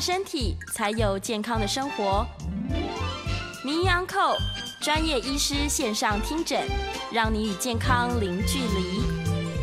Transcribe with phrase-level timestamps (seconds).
[0.00, 2.26] 身体，才有健康的生活。
[3.64, 4.36] 名医安扣
[4.80, 6.60] 专业医师线上听诊，
[7.12, 9.02] 让你与健康零距离。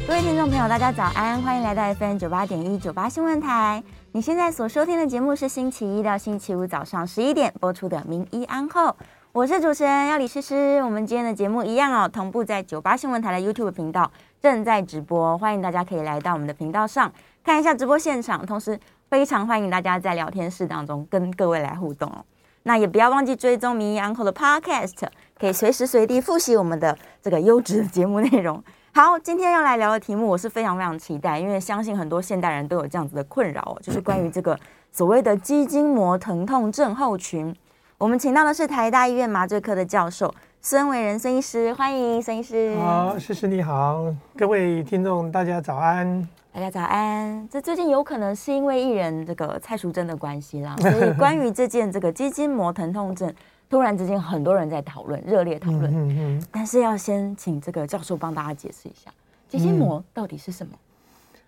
[0.05, 3.81] 各位听众朋友，大家早安，欢迎来到 FM 九八点一九八新闻台。
[4.11, 8.87] 你现在所收听的节目是星期一到星期五早上十一点播出的《名医安后》，
[9.31, 10.83] 我是主持人要李诗诗。
[10.83, 17.09] 我们今天的节目一样哦，同步在九八新闻台的 YouTube 频道正在直播，欢迎大家可以来到我们的频道上
[17.43, 18.77] 看一下直播现场，同时
[19.13, 22.25] 非常欢迎大家在聊天室当中跟各位来互动哦。
[22.63, 25.07] 那也不要忘记追踪《名医安后》的 Podcast，
[25.39, 28.63] 可以随时随地复习我们的这个优质的节目内容。
[28.91, 34.59] 好，今天要来聊的题目，我是非常非常期待，因为相信很多现代人都有这样子的困扰哦，就是关于这个
[34.91, 37.55] 所谓的肌筋膜疼痛症候群。
[37.99, 42.75] 我们请到的是台大医院麻醉科的教授孙维仁孙医师，欢迎孙医师。
[42.77, 47.49] 好，谢谢你好，各位听众大家早安，大家早安。
[47.49, 53.33] 这最近有可能是因为艺人这个蔡淑臻的关系啦， 所以关于这件这个肌筋膜疼痛症。
[53.67, 55.85] 突然之间，很多人在讨论，热烈讨论。
[55.91, 56.47] 嗯嗯嗯。
[56.51, 59.09] 但是要先请这个教授帮大家解释一下，
[59.49, 60.77] 肌筋膜到底是什么？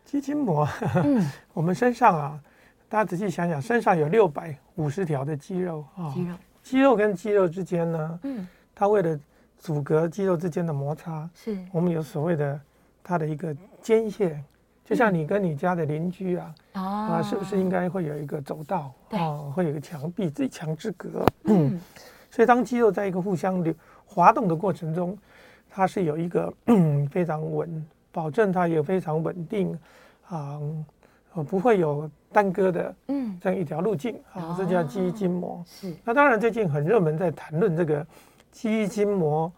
[0.04, 0.68] 肌筋膜，
[1.04, 2.40] 嗯， 我们身上啊，
[2.90, 6.12] 大家仔细想想，身上有六百五十条的肌肉啊。
[6.16, 9.20] 肌肉，肌肉跟肌肉之间呢，嗯，它为了
[9.60, 12.60] 阻隔肌肉之间的摩擦，是我们有所谓的
[13.04, 14.34] 它的一个间隙，
[14.86, 21.82] 就像你跟你家的邻居啊，啊，是不是应该会有一个走道啊，会有一个墙壁，这一墙之隔，嗯。
[22.30, 23.74] 所以，当肌肉在一个互相流
[24.06, 25.18] 滑动的过程中，
[25.70, 26.54] 它是有一个
[27.10, 29.72] 非常稳，保证它也非常稳定，
[30.28, 30.60] 啊、
[31.34, 35.64] 呃，不会有耽搁的，嗯，这样一条路径啊，这叫肌筋膜。
[35.66, 35.96] 是。
[36.04, 38.06] 那当然，最近很热门在谈论这个
[38.52, 39.50] 肌筋膜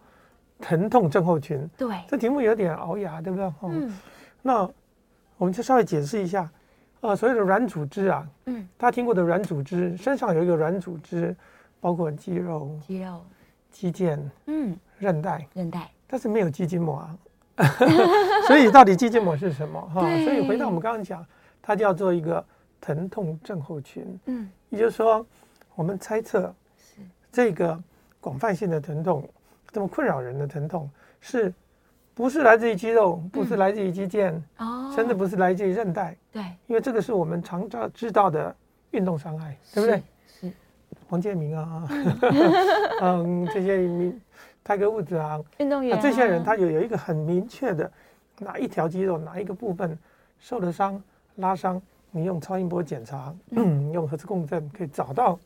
[0.60, 1.68] 疼痛症候群。
[1.76, 1.96] 对。
[2.06, 3.52] 这题目有点熬牙，对不对？
[3.64, 3.92] 嗯。
[4.40, 4.70] 那
[5.38, 6.52] 我们就稍微解释一下，啊、
[7.00, 11.34] 呃，所谓的软组织啊，嗯，大家听过的软组织，身上有一个软组织。
[11.80, 13.24] 包括肌肉、肌肉、
[13.70, 17.16] 肌腱、嗯、韧带、韧带，但是没有肌筋膜啊。
[18.48, 19.80] 所以到底肌筋膜是什么？
[19.94, 21.24] 哈，所以回到我们刚刚讲，
[21.62, 22.44] 它叫做一个
[22.80, 24.04] 疼痛症候群。
[24.24, 25.24] 嗯，也就是说，
[25.76, 27.00] 我们猜测是
[27.30, 27.80] 这个
[28.20, 29.22] 广泛性的疼痛，
[29.70, 31.54] 这么困扰人的疼痛，是
[32.18, 33.22] 不是来自于肌肉？
[33.32, 34.34] 不是来自于肌腱？
[34.56, 36.16] 哦，甚至不是来自于韧带？
[36.32, 38.52] 对，因为这个是我们常常知道的
[38.90, 40.02] 运动伤害，对不对？
[40.26, 40.52] 是
[41.10, 41.88] 王建民啊，
[43.02, 44.20] 嗯，这些名
[44.64, 47.88] 泰格伍兹啊，运动员啊，这些人他有有一个很明确的
[48.40, 49.96] 哪一条肌肉哪一个部分
[50.40, 51.00] 受了伤
[51.36, 51.80] 拉伤，
[52.10, 55.38] 你用超音波检查，嗯，用核磁共振可以找到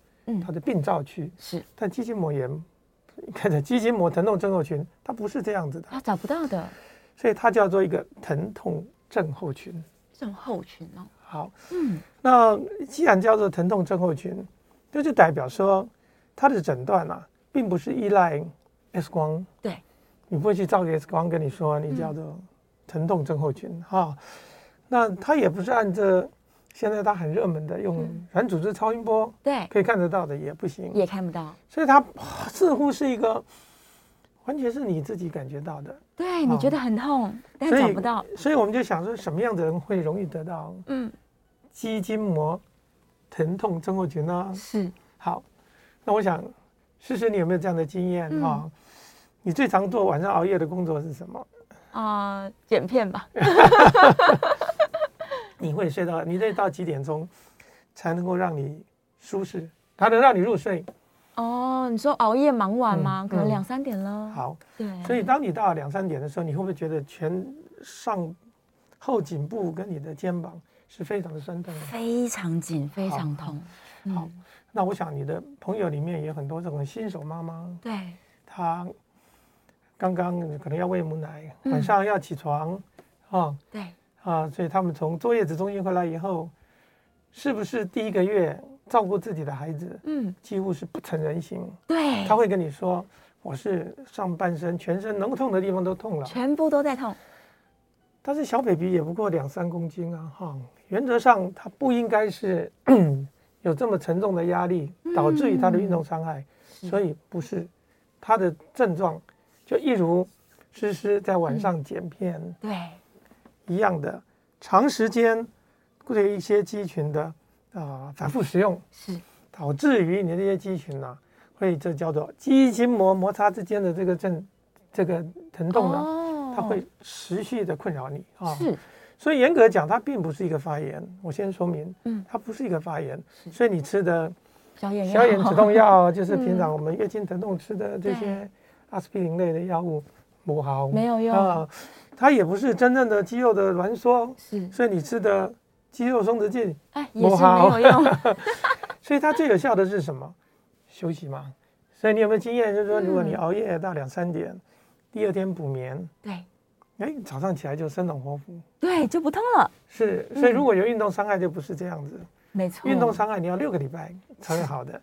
[0.43, 1.31] 它的病灶区。
[1.37, 2.49] 是，但肌筋膜炎，
[3.34, 6.69] 看着肌筋膜疼痛症候群，它不是这样子的，啊，找不到的，
[7.17, 9.73] 所以它叫做一个疼痛症候群。
[10.12, 12.59] 症候群哦，好，嗯，那
[12.89, 14.47] 既然叫做疼痛症候群。
[14.95, 15.89] 这就代表说，
[16.37, 18.45] 它的诊断啊，并不是依赖
[18.93, 19.43] X 光。
[19.62, 19.78] 对，
[20.28, 22.39] 你不会去照个 X 光跟你说你叫做
[22.87, 24.19] 疼痛症候群哈、嗯哦。
[24.89, 26.03] 那它也不是按照
[26.72, 31.55] 现在它很热门的用软组织超音波，对，可以看得到的也不行，也看不到。
[31.69, 32.03] 所以它
[32.49, 33.43] 似乎是一个
[34.44, 35.99] 完全是你自己感觉到的。
[36.16, 38.50] 对，你觉得很痛，哦、但找不到所。
[38.50, 40.75] 以我们就想说，什么样的人会容易得到？
[40.87, 41.12] 嗯，
[41.72, 42.60] 肌筋膜。
[43.34, 44.53] 疼痛症候群呢？
[44.54, 45.43] 是好，
[46.04, 46.44] 那我想
[47.00, 48.71] 诗诗，你有没有这样的经验啊？
[49.41, 51.47] 你最常做晚上熬夜的工作是什么？
[51.93, 53.27] 啊、呃，剪片吧。
[55.62, 57.28] 你会睡到你得到几点钟
[57.94, 58.82] 才能够让你
[59.20, 60.84] 舒适，它能让你入睡？
[61.36, 63.22] 哦，你说熬夜忙完吗？
[63.22, 64.32] 嗯、可能两三点了、嗯。
[64.32, 65.04] 好，对。
[65.04, 67.47] 所以当你到了两三点的时候，你会不会觉得全
[67.82, 68.34] 上
[68.98, 70.60] 后颈部跟你的肩膀？
[70.94, 73.54] 是非常的酸痛，非常紧，非常痛。
[73.56, 73.62] 好，
[74.04, 74.28] 嗯、好，
[74.72, 78.12] 那我想你的朋友里面也有很多这种新手妈妈，对，
[78.44, 78.86] 她
[79.97, 82.78] 刚刚可能要喂母奶，嗯、晚上要起床，
[83.30, 83.86] 啊，对，
[84.22, 86.48] 啊，所以他们从坐月子中心回来以后，
[87.33, 88.59] 是不是第一个月
[88.89, 93.04] 照顾自己的孩子，嗯，几乎是不成人形，对，他会跟你说，
[93.42, 97.15] 我是上半身全身能痛的地方都痛了，全部都在痛。
[98.24, 100.57] 但是小 baby 也不过两三公斤啊，哈，
[100.89, 102.71] 原则上他不应该是
[103.63, 106.04] 有这么沉重的压力导致于他的运动。
[106.04, 106.45] 伤害，
[106.83, 107.66] 嗯、所以不是
[108.21, 109.21] 他的症状
[109.66, 110.28] 就一如
[110.71, 112.77] 诗诗在晚上剪片、嗯、对
[113.68, 114.22] 一样的
[114.60, 115.47] 长时间
[116.06, 117.32] 对一些肌群的啊、
[117.74, 119.18] 呃、反复使用是。
[119.50, 121.18] 导致于你的这些肌群呢、啊、
[121.54, 124.47] 会这叫做肌筋膜摩擦之间的这个症
[124.92, 125.98] 这个疼痛呢。
[125.98, 126.28] 哦。
[126.54, 128.76] 它会持续的困扰你啊，是，
[129.16, 131.03] 所以严格讲，它并不是一个发炎。
[131.22, 133.18] 我先说明，嗯，它不是一个发炎，
[133.50, 134.30] 所以你吃的
[134.76, 138.47] 消炎消炎止痛药， 就是平常我们月经疼痛吃的这些
[138.91, 140.04] 阿司匹林类的药物，
[140.44, 141.34] 不好，没有用。
[141.34, 141.66] 啊。
[142.16, 145.53] 它也不是真正的肌肉的挛缩，是，所以你吃的
[145.91, 148.04] 肌肉松弛剂，哎，也是没有用。
[149.00, 150.34] 所以它最有效的是什么？
[150.88, 151.53] 休息嘛。
[151.94, 152.74] 所以你有没有经验？
[152.74, 154.59] 就是说，如果你熬夜到两三点。
[155.14, 156.42] 第二天补眠，对，
[156.97, 159.70] 哎，早上起来就生龙活虎，对，就不痛了。
[159.86, 162.18] 是，所以如果有运动伤害，就不是这样子。
[162.50, 164.10] 没错，运动伤害你要六个礼拜
[164.41, 164.98] 才会好的。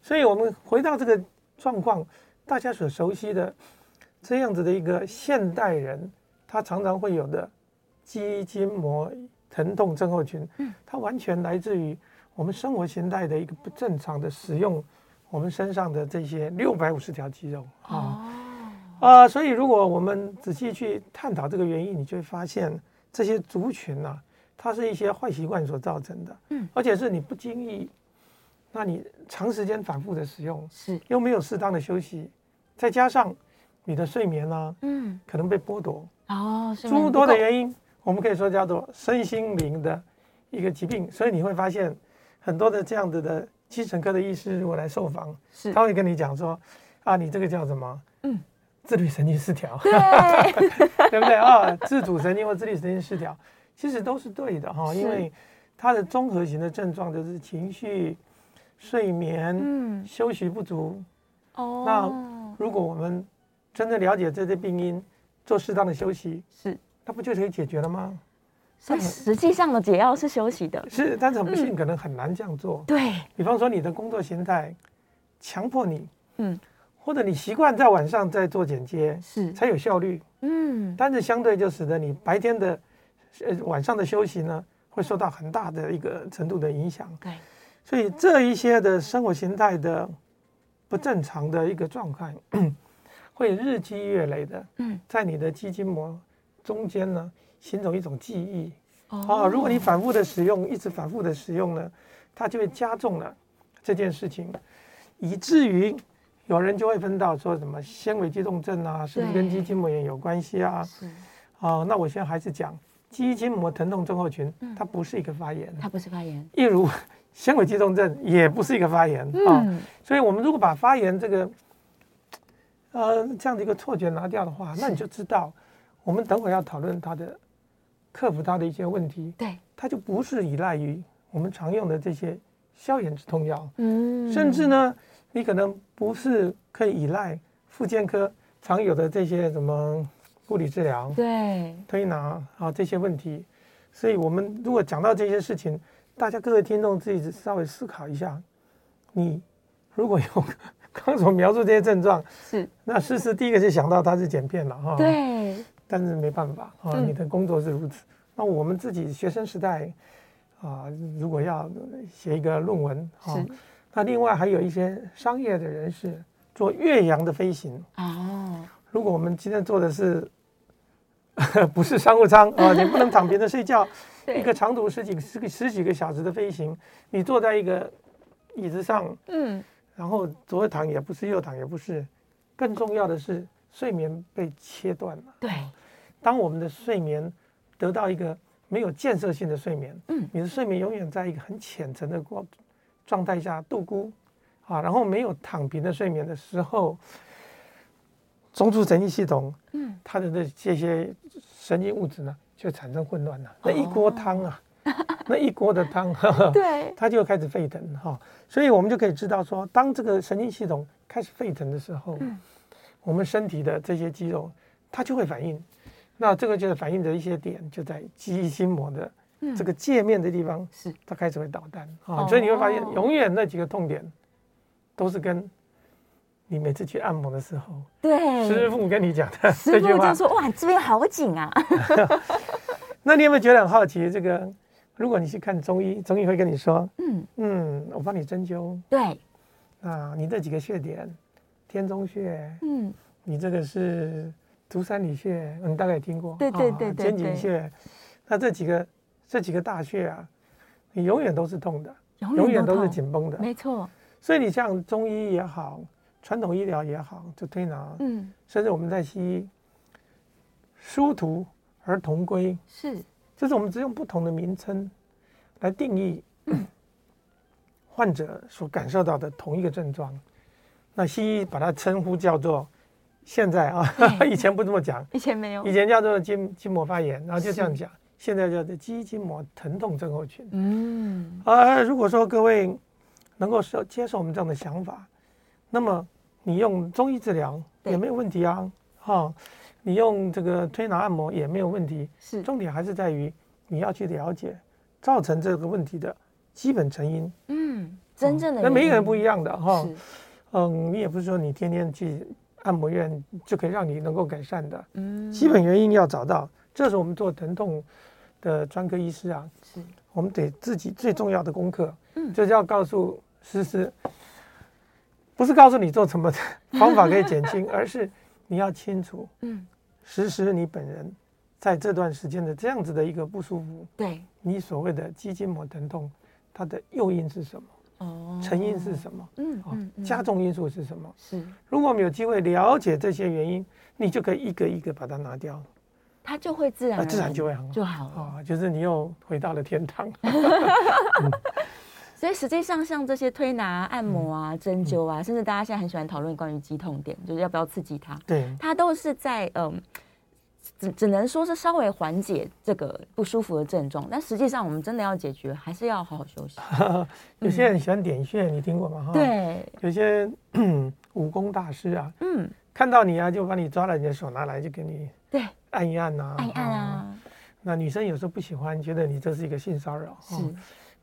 [0.00, 1.22] 所以我们回到这个
[1.56, 2.04] 状况，
[2.44, 3.54] 大家所熟悉的
[4.20, 6.10] 这样子的一个现代人，
[6.52, 7.48] 他常常会有的
[8.04, 9.10] 肌筋膜
[9.48, 11.96] 疼痛症候群，嗯，它完全来自于
[12.34, 14.84] 我们生活形态的一个不正常的使用
[15.30, 17.62] 我们身上的这些六百五十条肌肉。
[17.84, 17.96] 啊。
[17.96, 18.32] 哦。
[19.00, 22.78] 啊、呃，所以如果我们仔细去探讨这个原因，你就会发现
[23.10, 24.22] 这些族群呢、啊，
[24.54, 27.88] 它是一些坏习惯所造成的，嗯，而且是你不经意，
[28.70, 31.00] 那你长时间反复的使用，是。
[31.08, 32.30] 又没有适当的休息，
[32.76, 33.34] 再加上
[33.84, 40.02] 你的睡眠呢、啊，嗯，可能被剥夺，哦，诸多的原因，我们可以说叫做身心灵的
[40.50, 41.94] 一个疾病，所以你会发现
[42.40, 45.72] 很多的这样子的精神科的医师如果来受访，是。
[45.72, 46.58] 他会跟你讲说，
[47.04, 48.00] 啊，你这个叫什么？
[48.22, 48.38] 嗯。
[48.84, 49.92] 自律神经失调，对，
[51.08, 51.36] 对不对？
[51.36, 51.70] 啊？
[51.82, 53.34] 自主神经或自律神经失调，
[53.76, 55.32] 其实都是对的哈，因为
[55.78, 58.16] 它的综合型的症状就是情绪、
[58.78, 61.00] 睡眠、嗯、休息不足。
[61.54, 63.24] 哦，那如果我们
[63.72, 65.00] 真的了解这些病因，
[65.44, 68.18] 做适当的休息，是，那不就可以解决了吗？
[68.78, 72.82] 所以实际上的解药是休息的，是，但是很不幸可能很难这样做。
[72.86, 74.74] 对，比方说你的工作形态
[75.40, 76.08] 强迫你，
[76.38, 76.58] 嗯。
[77.04, 79.52] 或者你习惯在晚上在做剪接，是。
[79.52, 82.80] 才有效率，嗯，但是相对就使得你白天的，
[83.44, 87.32] 呃晚上的休息呢，会受到很大的一个程度的影响，对，
[87.84, 90.08] 所以这一些的生活形态的
[90.88, 92.32] 不正常的一个状况，
[93.32, 96.18] 会日积月累的，嗯，在你的肌筋膜
[96.62, 98.72] 中间呢，形成一种记忆，
[99.08, 101.92] 哦，如果你反复的使用，一直反复的使用呢，
[102.34, 103.34] 它就会加重了
[103.82, 104.52] 这件事情，
[105.18, 105.94] 以至于。
[106.48, 110.82] 有人就会分到说什么纤维肌痛症啊，是不是跟肌筋膜炎有关系啊？
[110.82, 111.08] 是。
[111.60, 112.76] 哦，那我现在还是讲
[113.08, 116.44] 肌筋膜疼痛症候群，它不是一个发炎，它不是发炎。
[116.54, 116.86] 例如
[117.32, 119.64] 纤维肌痛症也不是一个发炎啊。
[120.02, 121.48] 所以，我们如果把发炎这个
[122.92, 125.52] 呃这样的一个错觉拿掉的话，那你就知道，
[126.04, 127.38] 我们等会要讨论它的
[128.12, 129.34] 克服它的一些问题。
[129.36, 132.38] 对，它就不是依赖于我们常用的这些
[132.74, 133.68] 消炎止痛药。
[133.76, 134.94] 嗯，甚至呢。
[135.34, 138.30] 你可能不是可以依赖复健科
[138.60, 140.06] 常有的这些什么
[140.48, 143.42] 物理治疗、对推拿啊这些问题，
[143.94, 145.80] 所以我们如果讲到这些事情，
[146.18, 148.38] 大家各位听众自己稍微思考一下，
[149.12, 149.40] 你
[149.94, 150.44] 如果有
[151.04, 152.68] 刚所描述这些症状，是。
[152.84, 155.56] 那诗诗第一个就想到他是剪片了哈，对，
[155.86, 158.04] 但是没办法啊，你的工作是如此。
[158.34, 159.92] 那我们自己学生时代
[160.60, 160.86] 啊，
[161.18, 161.70] 如果要
[162.10, 163.36] 写一个论文啊。
[163.94, 166.18] 那另外还有一些商业的人士
[166.54, 168.64] 做越洋的飞行哦。
[168.90, 170.26] 如果我们今天做的是
[171.74, 173.86] 不是商务舱啊，你不能躺平的睡觉，
[174.34, 176.74] 一个长途十几十个十几个小时的飞行，
[177.10, 177.90] 你坐在一个
[178.54, 179.62] 椅子上，嗯，
[179.94, 182.06] 然后左躺也不是，右躺也不是，
[182.56, 185.24] 更重要的是睡眠被切断了。
[185.40, 185.50] 对，
[186.20, 187.32] 当我们的睡眠
[187.78, 188.36] 得到一个
[188.68, 192.46] 没有建设性的睡眠，嗯，你的睡眠永远在一个很浅层的过。
[193.04, 194.08] 状态下度过，
[194.64, 196.96] 啊，然后没有躺平的睡眠的时候，
[198.52, 201.12] 中枢神经系统，嗯，它的这这些
[201.52, 203.56] 神经物质呢，就产生混乱了。
[203.64, 204.62] 那一锅汤啊，
[205.26, 206.12] 那一锅的汤，
[206.52, 208.18] 对， 它就开始沸腾哈。
[208.48, 212.38] 所以我们就可以知道说，当这个神经系统开始沸腾的时候，嗯，
[213.02, 214.50] 我们身体的这些肌肉
[214.90, 215.62] 它就会反应。
[216.16, 219.10] 那这个就是反应的一些点，就在肌筋膜的。
[219.56, 224.00] 这个界面的地方是它开始会导弹啊，所以你会发现永远那几个痛点
[224.94, 225.50] 都是跟
[226.46, 231.50] 你每次去按摩的时候，对，师傅跟你讲的师傅就说：“哇，这边好紧啊。
[233.02, 234.08] ”那你有没有觉得很好奇？
[234.08, 234.48] 这个，
[234.94, 237.26] 如果你去看中医，中医会跟你说：“嗯。
[237.36, 239.18] 嗯，我帮你针灸。”对，
[239.80, 241.12] 啊，你这几个穴点，
[241.66, 242.92] 天中穴，嗯，
[243.24, 244.32] 你这个是
[244.68, 247.72] 足三里穴，你大概也听过，对对对对，肩井穴。
[248.26, 248.86] 那这几个
[249.26, 250.28] 这几个大穴啊，
[250.92, 253.88] 你永远都是痛的，永远都是紧绷的，没错。
[254.20, 255.80] 所以你像中医也好，
[256.22, 259.48] 传统医疗也好，就推拿，嗯，甚至我们在西医，
[260.78, 261.44] 殊途
[261.84, 263.02] 而同归，是，
[263.42, 264.88] 就是我们只用不同的名称
[265.62, 266.22] 来定义
[267.88, 270.16] 患者所感受到的同一个症状。
[270.94, 272.64] 那西医把它称呼叫做
[273.24, 273.84] 现在啊，
[274.30, 277.90] 以前不这么讲，以前没有，以前叫做筋筋膜发炎，然后就这样讲。
[278.16, 280.48] 现在叫做肌筋膜疼痛症候群。
[280.52, 282.78] 嗯，呃如果说各位
[283.38, 285.04] 能够受接受我们这样的想法，
[285.68, 286.06] 那么
[286.44, 288.70] 你用中医治疗也没有问题啊。
[289.00, 289.34] 哈，
[289.82, 292.08] 你用这个推拿按摩也没有问题。
[292.18, 293.32] 是，重点还是在于
[293.68, 294.58] 你要去了解
[295.00, 296.14] 造成这个问题的
[296.54, 297.32] 基本成因。
[297.48, 298.62] 嗯，真正的。
[298.62, 299.86] 那每个人不一样的哈。
[300.52, 302.26] 嗯，你也不是说你天天去
[302.62, 304.84] 按摩院就可以让你能够改善的。
[304.92, 307.82] 嗯，基本原因要找到，这是我们做疼痛
[308.40, 309.80] 的专科医师啊，是
[310.12, 313.90] 我们得自己最重要的功课，嗯，就是要告诉思思，
[315.34, 316.30] 不是告诉你做什么
[316.72, 318.08] 方法可以减轻， 而是
[318.46, 319.66] 你要清楚，嗯，
[320.04, 321.10] 诗诗你本人
[321.58, 326.10] 在这段时间的这样子的一个不舒服，对，你所谓的肌筋膜疼痛，
[326.52, 327.68] 它的诱因是什么？
[327.98, 329.28] 哦，成因是什么？
[329.36, 329.62] 嗯
[329.96, 331.14] 嗯，加重因素是什么？
[331.16, 333.64] 是，如果我们有机会了解这些原因，
[333.96, 335.62] 你就可以一个一个把它拿掉。
[336.24, 340.08] 它就会自然自然就会很好，就好了啊，就是你又回到了天堂。
[342.22, 348.16] 所以实际上，像这些推拿、按摩啊、针灸啊，甚至大家现在很喜欢讨论关于肌痛点，就是要不要刺激它。
[348.24, 349.82] 对，它都是在嗯，
[350.78, 356.60] 只只能说是稍微缓解这个不舒服的症状，但实际上我们真的要解决，还是要好好休息。
[357.40, 359.02] 有些人喜欢点穴，你听过吗？
[359.06, 360.30] 哈，对，有些
[361.14, 365.42] 武功大师啊，嗯，看到你啊，就把你抓了你的手拿来，就给你对。
[365.70, 367.18] 按一按呐，按一按啊。
[367.62, 370.16] 那女生有时候不喜欢，觉得你这是一个性骚扰。
[370.20, 370.36] 是。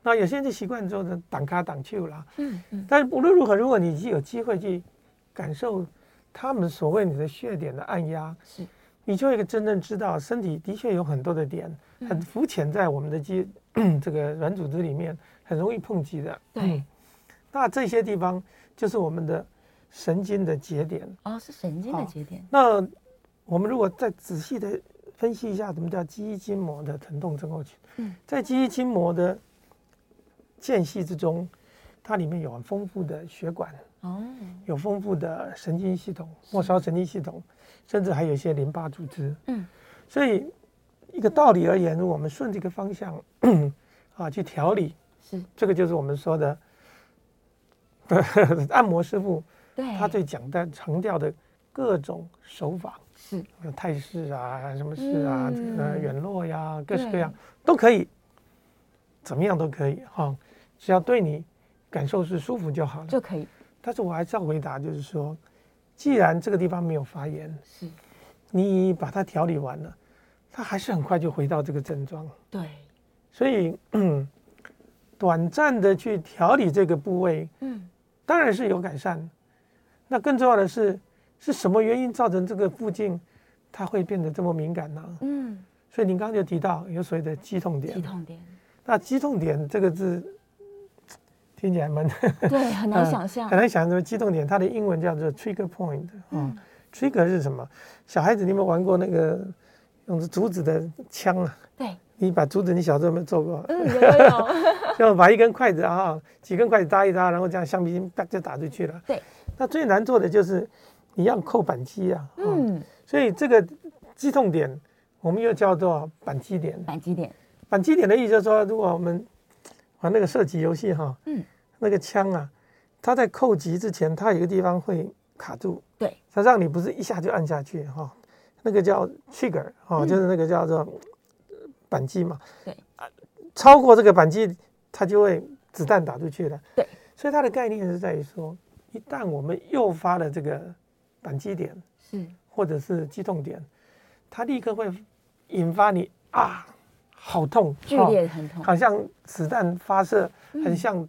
[0.02, 2.26] 那有些人就习惯之后呢，挡卡挡球啦。
[2.36, 2.86] 嗯嗯。
[2.88, 4.82] 但是无论如何，如果你有机会去
[5.32, 5.86] 感受
[6.32, 8.66] 他们所谓你的穴点的按压，是，
[9.04, 11.74] 你就会真正知道身体的确有很多的点，
[12.08, 13.46] 很浮潜在我们的肌
[14.00, 16.40] 这个软组织里面，很容易碰击的。
[16.52, 16.82] 对。
[17.52, 18.42] 那这些地方
[18.76, 19.44] 就是我们的
[19.90, 21.08] 神经的节点。
[21.24, 22.44] 哦，是神经的节点。
[22.50, 22.86] 那。
[23.46, 24.80] 我们如果再仔细的
[25.16, 27.76] 分析一下，什么叫肌筋膜的疼痛症候群？
[27.96, 29.36] 嗯，在肌筋膜的
[30.60, 31.48] 间隙之中，
[32.02, 34.22] 它里面有很丰富的血管，哦，
[34.66, 37.42] 有丰富的神经系统、末梢神经系统，
[37.86, 39.34] 甚至还有一些淋巴组织。
[39.46, 39.66] 嗯，
[40.06, 40.46] 所以
[41.12, 43.20] 一个道理而言，我们顺这个方向
[44.16, 46.58] 啊去调理，是这个就是我们说的
[48.70, 49.42] 按摩师傅，
[49.74, 51.32] 对，他最讲的强调的
[51.72, 52.98] 各种手法。
[53.14, 53.44] 是，
[53.76, 57.32] 泰式啊，什么式啊，这个远落呀，各式各样
[57.64, 58.08] 都可以，
[59.22, 60.34] 怎么样都可以哈，
[60.80, 61.44] 只要对你
[61.88, 63.46] 感受是舒服就好了，就可以。
[63.80, 65.36] 但是我还是要回答，就是说，
[65.94, 67.86] 既然这个地方没有发炎，是，
[68.50, 69.96] 你把它调理完了，
[70.50, 72.28] 它还是很快就回到这个症状。
[72.50, 72.68] 对，
[73.30, 74.26] 所以嗯，
[75.16, 77.88] 短暂的去调理这个部位，嗯，
[78.26, 79.30] 当然是有改善。
[80.08, 80.98] 那更重要的是。
[81.42, 83.18] 是什么原因造成这个附近
[83.72, 85.18] 它会变得这么敏感呢？
[85.22, 85.58] 嗯，
[85.88, 87.94] 所以您刚刚就提到有所谓的肌痛点。
[87.94, 88.38] 肌痛点，
[88.84, 90.22] 那肌痛点这个字
[91.60, 92.08] 听起来蛮
[92.40, 94.02] 对，很 难想象，很难想象。
[94.02, 96.52] 肌痛点它的英文叫做 trigger point 啊
[96.92, 97.68] ，trigger 是什么？
[98.06, 99.38] 小孩子你有没有玩过那个
[100.06, 101.58] 用竹子的枪啊？
[101.76, 103.62] 对，你把竹子，你小时候有没有做过？
[103.68, 104.48] 嗯，有有有，
[104.98, 109.02] 就把一根筷子啊，几根筷子搭一搭，然后这样橡皮筋啪就打出去了。
[109.06, 109.22] 对，
[109.58, 110.68] 那最难做的就是。
[111.16, 113.62] 一样扣扳机啊，嗯，所以这个
[114.14, 114.80] 激动点，
[115.20, 116.80] 我们又叫做扳机点。
[116.84, 117.30] 扳机点，
[117.68, 119.22] 扳机点的意思就是说，如果我们
[120.00, 121.44] 玩那个射击游戏哈，嗯，
[121.78, 122.50] 那个枪啊，
[123.00, 128.10] 它在扣击之前，它有一个地方会卡住，对，它让你不是一下就按下去哈，
[128.62, 130.86] 那个叫 trigger 哈，就是那个叫做
[131.88, 132.76] 扳机嘛，对，
[133.54, 134.56] 超过这个扳机，
[134.90, 138.56] 它就会子弹打出去了，对，所以它的概念是在于说，
[138.92, 140.74] 一旦我们诱发了这个。
[141.22, 143.62] 扳机点是，或者是击痛点，
[144.30, 144.90] 它立刻会
[145.48, 146.66] 引发你啊，
[147.22, 151.06] 好痛，剧烈很痛，好像子弹发射，很像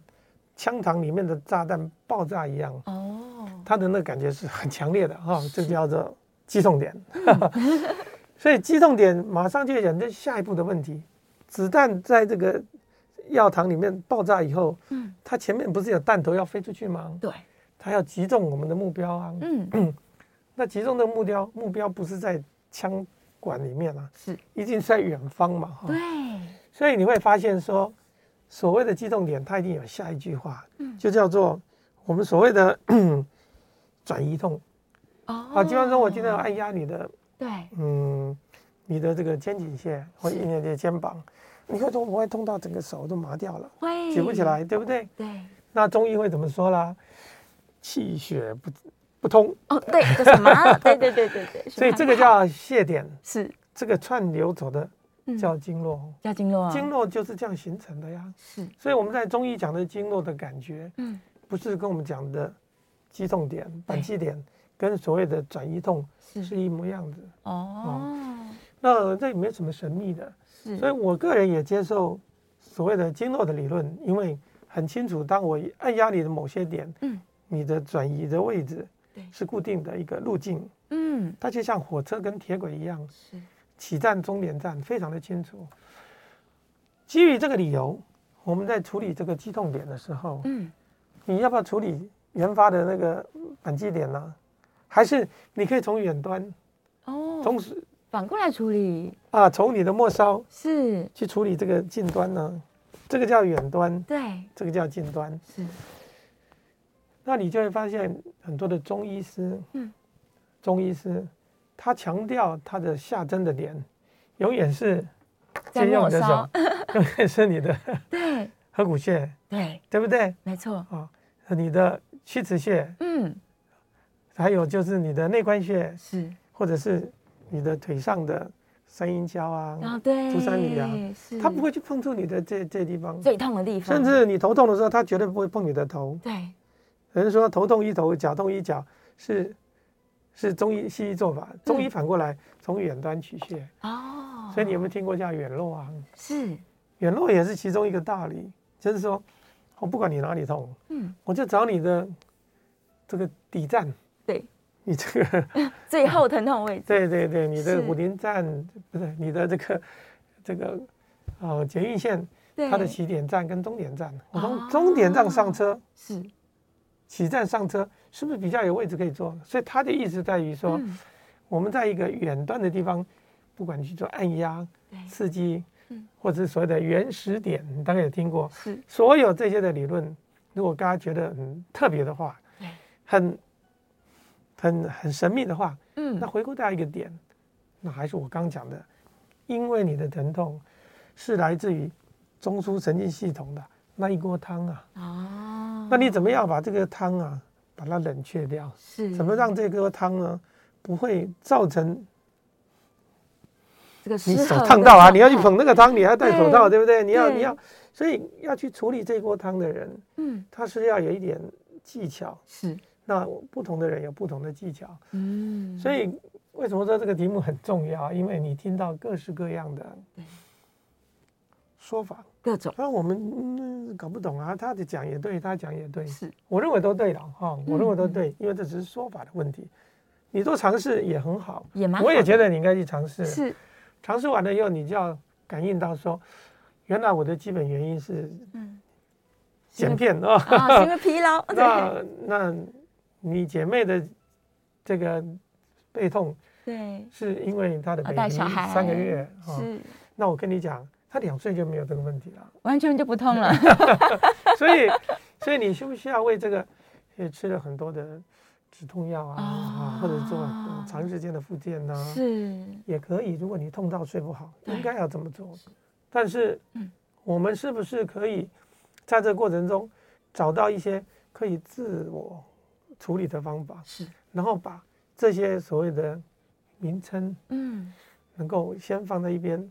[0.54, 2.70] 枪膛里面的炸弹爆炸一样。
[2.84, 6.14] 哦，它它的那个感觉是很强烈的哈，这叫做
[6.46, 6.94] 击痛点。
[7.14, 7.50] 嗯、
[8.36, 11.02] 所以击痛点马上就讲这下一步的问题，
[11.48, 12.62] 子弹在这个
[13.30, 17.10] 药膛里面爆炸以后，嗯，它前面不是有弹头要飞出去吗？
[17.18, 17.32] 对，
[17.78, 19.34] 它要击中我们的目标啊。
[19.40, 19.94] 嗯嗯，
[20.54, 23.06] 那击中的目标目标不是在枪
[23.42, 25.68] 管里面啊，是一定是在远方嘛。
[25.68, 25.98] 哈对，
[26.70, 27.92] 所以你会发现说。
[28.54, 31.58] 所谓的肌痛点，它一定有下一句话，嗯，就叫做
[32.04, 32.78] 我们所谓的
[34.04, 34.60] 转移痛。
[35.24, 38.36] 哦，好，比方说，我今天要按压你的，对，嗯，
[38.84, 41.18] 你的这个肩颈线或者你的肩膀，
[41.66, 45.08] 你会痛，我会痛到整个手都麻掉了，会举不起来，对不对？
[45.16, 45.40] 对。
[45.72, 46.94] 那中医会怎么说啦？
[47.80, 48.70] 气血不
[49.22, 49.56] 不通。
[49.68, 50.52] 哦，对，这什么？
[50.84, 51.70] 对对对对对。
[51.70, 54.86] 所以这个叫泻点，是这个串流走的。
[55.38, 58.34] 叫经络，叫经络啊，经络就是这样形成的呀。
[58.36, 62.52] 是，所以我们在中医讲的经络的感觉，嗯，不是跟我们讲的
[63.08, 64.36] 激痛点、扳机点，
[64.76, 67.16] 跟所谓的转移痛是一模一样的。
[67.44, 68.18] 哦，
[68.80, 70.32] 那这也没什么神秘的。
[70.64, 72.18] 是，所以我个人也接受
[72.60, 74.36] 所谓的经络的理论，因为
[74.66, 80.68] 很清楚，当我按压你的某些点，嗯，你的转移的位置，对，是固定的一个路径。
[80.90, 83.06] 嗯，它就像火车跟铁轨一样。
[83.10, 83.36] 是。
[83.78, 85.66] 起站、终点站非常的清楚。
[87.04, 87.98] 基于这个理由，
[88.44, 90.70] 我们在处理这个肌痛点的时候，嗯，
[91.24, 93.26] 你要不要处理研发的那个
[93.60, 94.34] 扳机点呢？
[94.86, 96.54] 还是你可以从远端，
[97.06, 102.62] 哦，同时反过来处理啊，从你的末梢是去处理这个近端呢？
[103.08, 105.66] 这个叫远端，对，这个叫近端，是。
[107.24, 109.92] 那你就会发现很多的中医师，嗯，
[110.60, 111.26] 中医师。
[111.84, 113.74] 他强调他的下针的点，
[114.36, 115.04] 永远是
[115.72, 116.48] 借用你的手，
[116.94, 117.76] 永远是你的
[118.08, 118.48] 对。
[118.70, 119.80] 合谷穴，对。
[119.90, 120.32] 对不对？
[120.44, 120.76] 没错。
[120.90, 121.08] 啊，
[121.48, 123.34] 你的曲池穴，嗯，
[124.34, 127.10] 还有就是你的内关穴是，或者是
[127.50, 128.48] 你的腿上的
[128.86, 133.20] 三阴交啊，啊对，足三里啊，是，他不会去碰触你的这这地方。
[133.20, 136.16] 最痛的地方，甚至你头痛的时候，他绝对不会碰你的头。
[136.22, 136.48] 对，
[137.14, 138.84] 有人说头痛医头，脚痛医脚，
[139.16, 139.54] 是。
[140.34, 145.92] 是中医西医做法，中医反过来从远端取穴哦，所以你有没有听过叫远络啊？
[146.16, 146.56] 是，
[147.00, 149.22] 远络也是其中一个道理，就是说，
[149.78, 152.08] 我不管你哪里痛，嗯，我就找你的
[153.06, 153.92] 这个底站，
[154.24, 154.42] 对，
[154.84, 155.46] 你这个
[155.86, 159.82] 最后疼痛位置，对对对，你的五林站不是你的这个
[160.42, 160.80] 这个
[161.40, 162.26] 哦捷运线，
[162.70, 165.78] 它的起点站跟终点站，我从终点站上车。
[165.94, 166.22] 是。
[167.12, 169.38] 起站上车是不是比较有位置可以坐？
[169.44, 170.98] 所以他的意思在于说，嗯、
[171.46, 173.04] 我们在一个远端的地方，
[173.54, 174.66] 不管你去做按压、
[175.10, 178.48] 刺激，嗯、或者是所谓的原始点，你大概有听过。
[178.54, 178.80] 是。
[178.88, 180.16] 所有这些的理论，
[180.54, 182.66] 如果大家觉得很特别的话，对。
[183.04, 183.38] 很
[184.58, 187.12] 很很神秘的话，嗯，那回顾到一个点，
[187.82, 188.82] 那还是我刚讲的，
[189.46, 190.58] 因为你的疼痛
[191.14, 191.92] 是来自于
[192.40, 193.62] 中枢神经系统的
[193.94, 194.86] 那一锅汤啊。
[194.94, 195.58] 哦
[195.92, 197.38] 那你怎么样把这个汤啊，
[197.76, 198.72] 把它冷却掉？
[198.78, 200.40] 是，怎么让这个汤呢，
[200.80, 202.02] 不会造成
[204.02, 205.10] 这个你手烫到啊？
[205.10, 207.04] 你要去捧那个汤，你还要戴手套，对不对？
[207.04, 207.54] 你要你要，
[207.92, 211.38] 所以要去处理这锅汤的人，嗯，他是要有一点
[211.84, 212.38] 技巧。
[212.46, 212.74] 是，
[213.04, 214.96] 那不同的人有不同的技巧。
[215.10, 216.10] 嗯，所以
[216.52, 218.10] 为什么说这个题目很重要？
[218.14, 219.94] 因为你听到各式各样的
[221.78, 222.24] 说法。
[222.42, 226.28] 各种，那我们、嗯、搞不懂啊，他的讲也对，他讲也对，是。
[226.48, 229.68] 我认为都对了哈，我认为都对，嗯、因为这只是说法的问题，
[230.32, 233.54] 你做尝试也很好，也蛮好，我也觉得你应该去尝试，是。
[234.02, 236.20] 尝试完了以后，你就要感应到说，
[236.86, 238.80] 原来我的基本原因是，嗯，
[239.70, 242.54] 剪片啊，因为疲劳， 那那
[243.20, 244.04] 你姐妹的
[244.84, 245.24] 这个
[245.92, 249.80] 背痛，对，是因为她的 baby 三个月，是，
[250.16, 250.84] 那我跟你讲。
[251.12, 253.52] 他两岁就没有这个问题了，完全就不痛了。
[254.56, 254.88] 所以，
[255.42, 256.66] 所以你需不需要为这个
[257.16, 258.18] 也吃了很多的
[258.70, 260.48] 止痛药啊，啊或者做
[260.88, 261.94] 长时间的复健呢？
[262.14, 263.34] 是，也可以。
[263.34, 265.50] 如果你痛到睡不好，应该要这么做。
[266.08, 266.58] 但是，
[267.24, 268.48] 我们是不是可以
[269.04, 269.90] 在这个过程中
[270.32, 272.42] 找到一些可以自我
[272.98, 273.82] 处理的方法？
[273.84, 274.82] 是，然后把
[275.14, 276.18] 这些所谓的
[276.78, 277.92] 名称，嗯，
[278.34, 279.70] 能够先放在一边。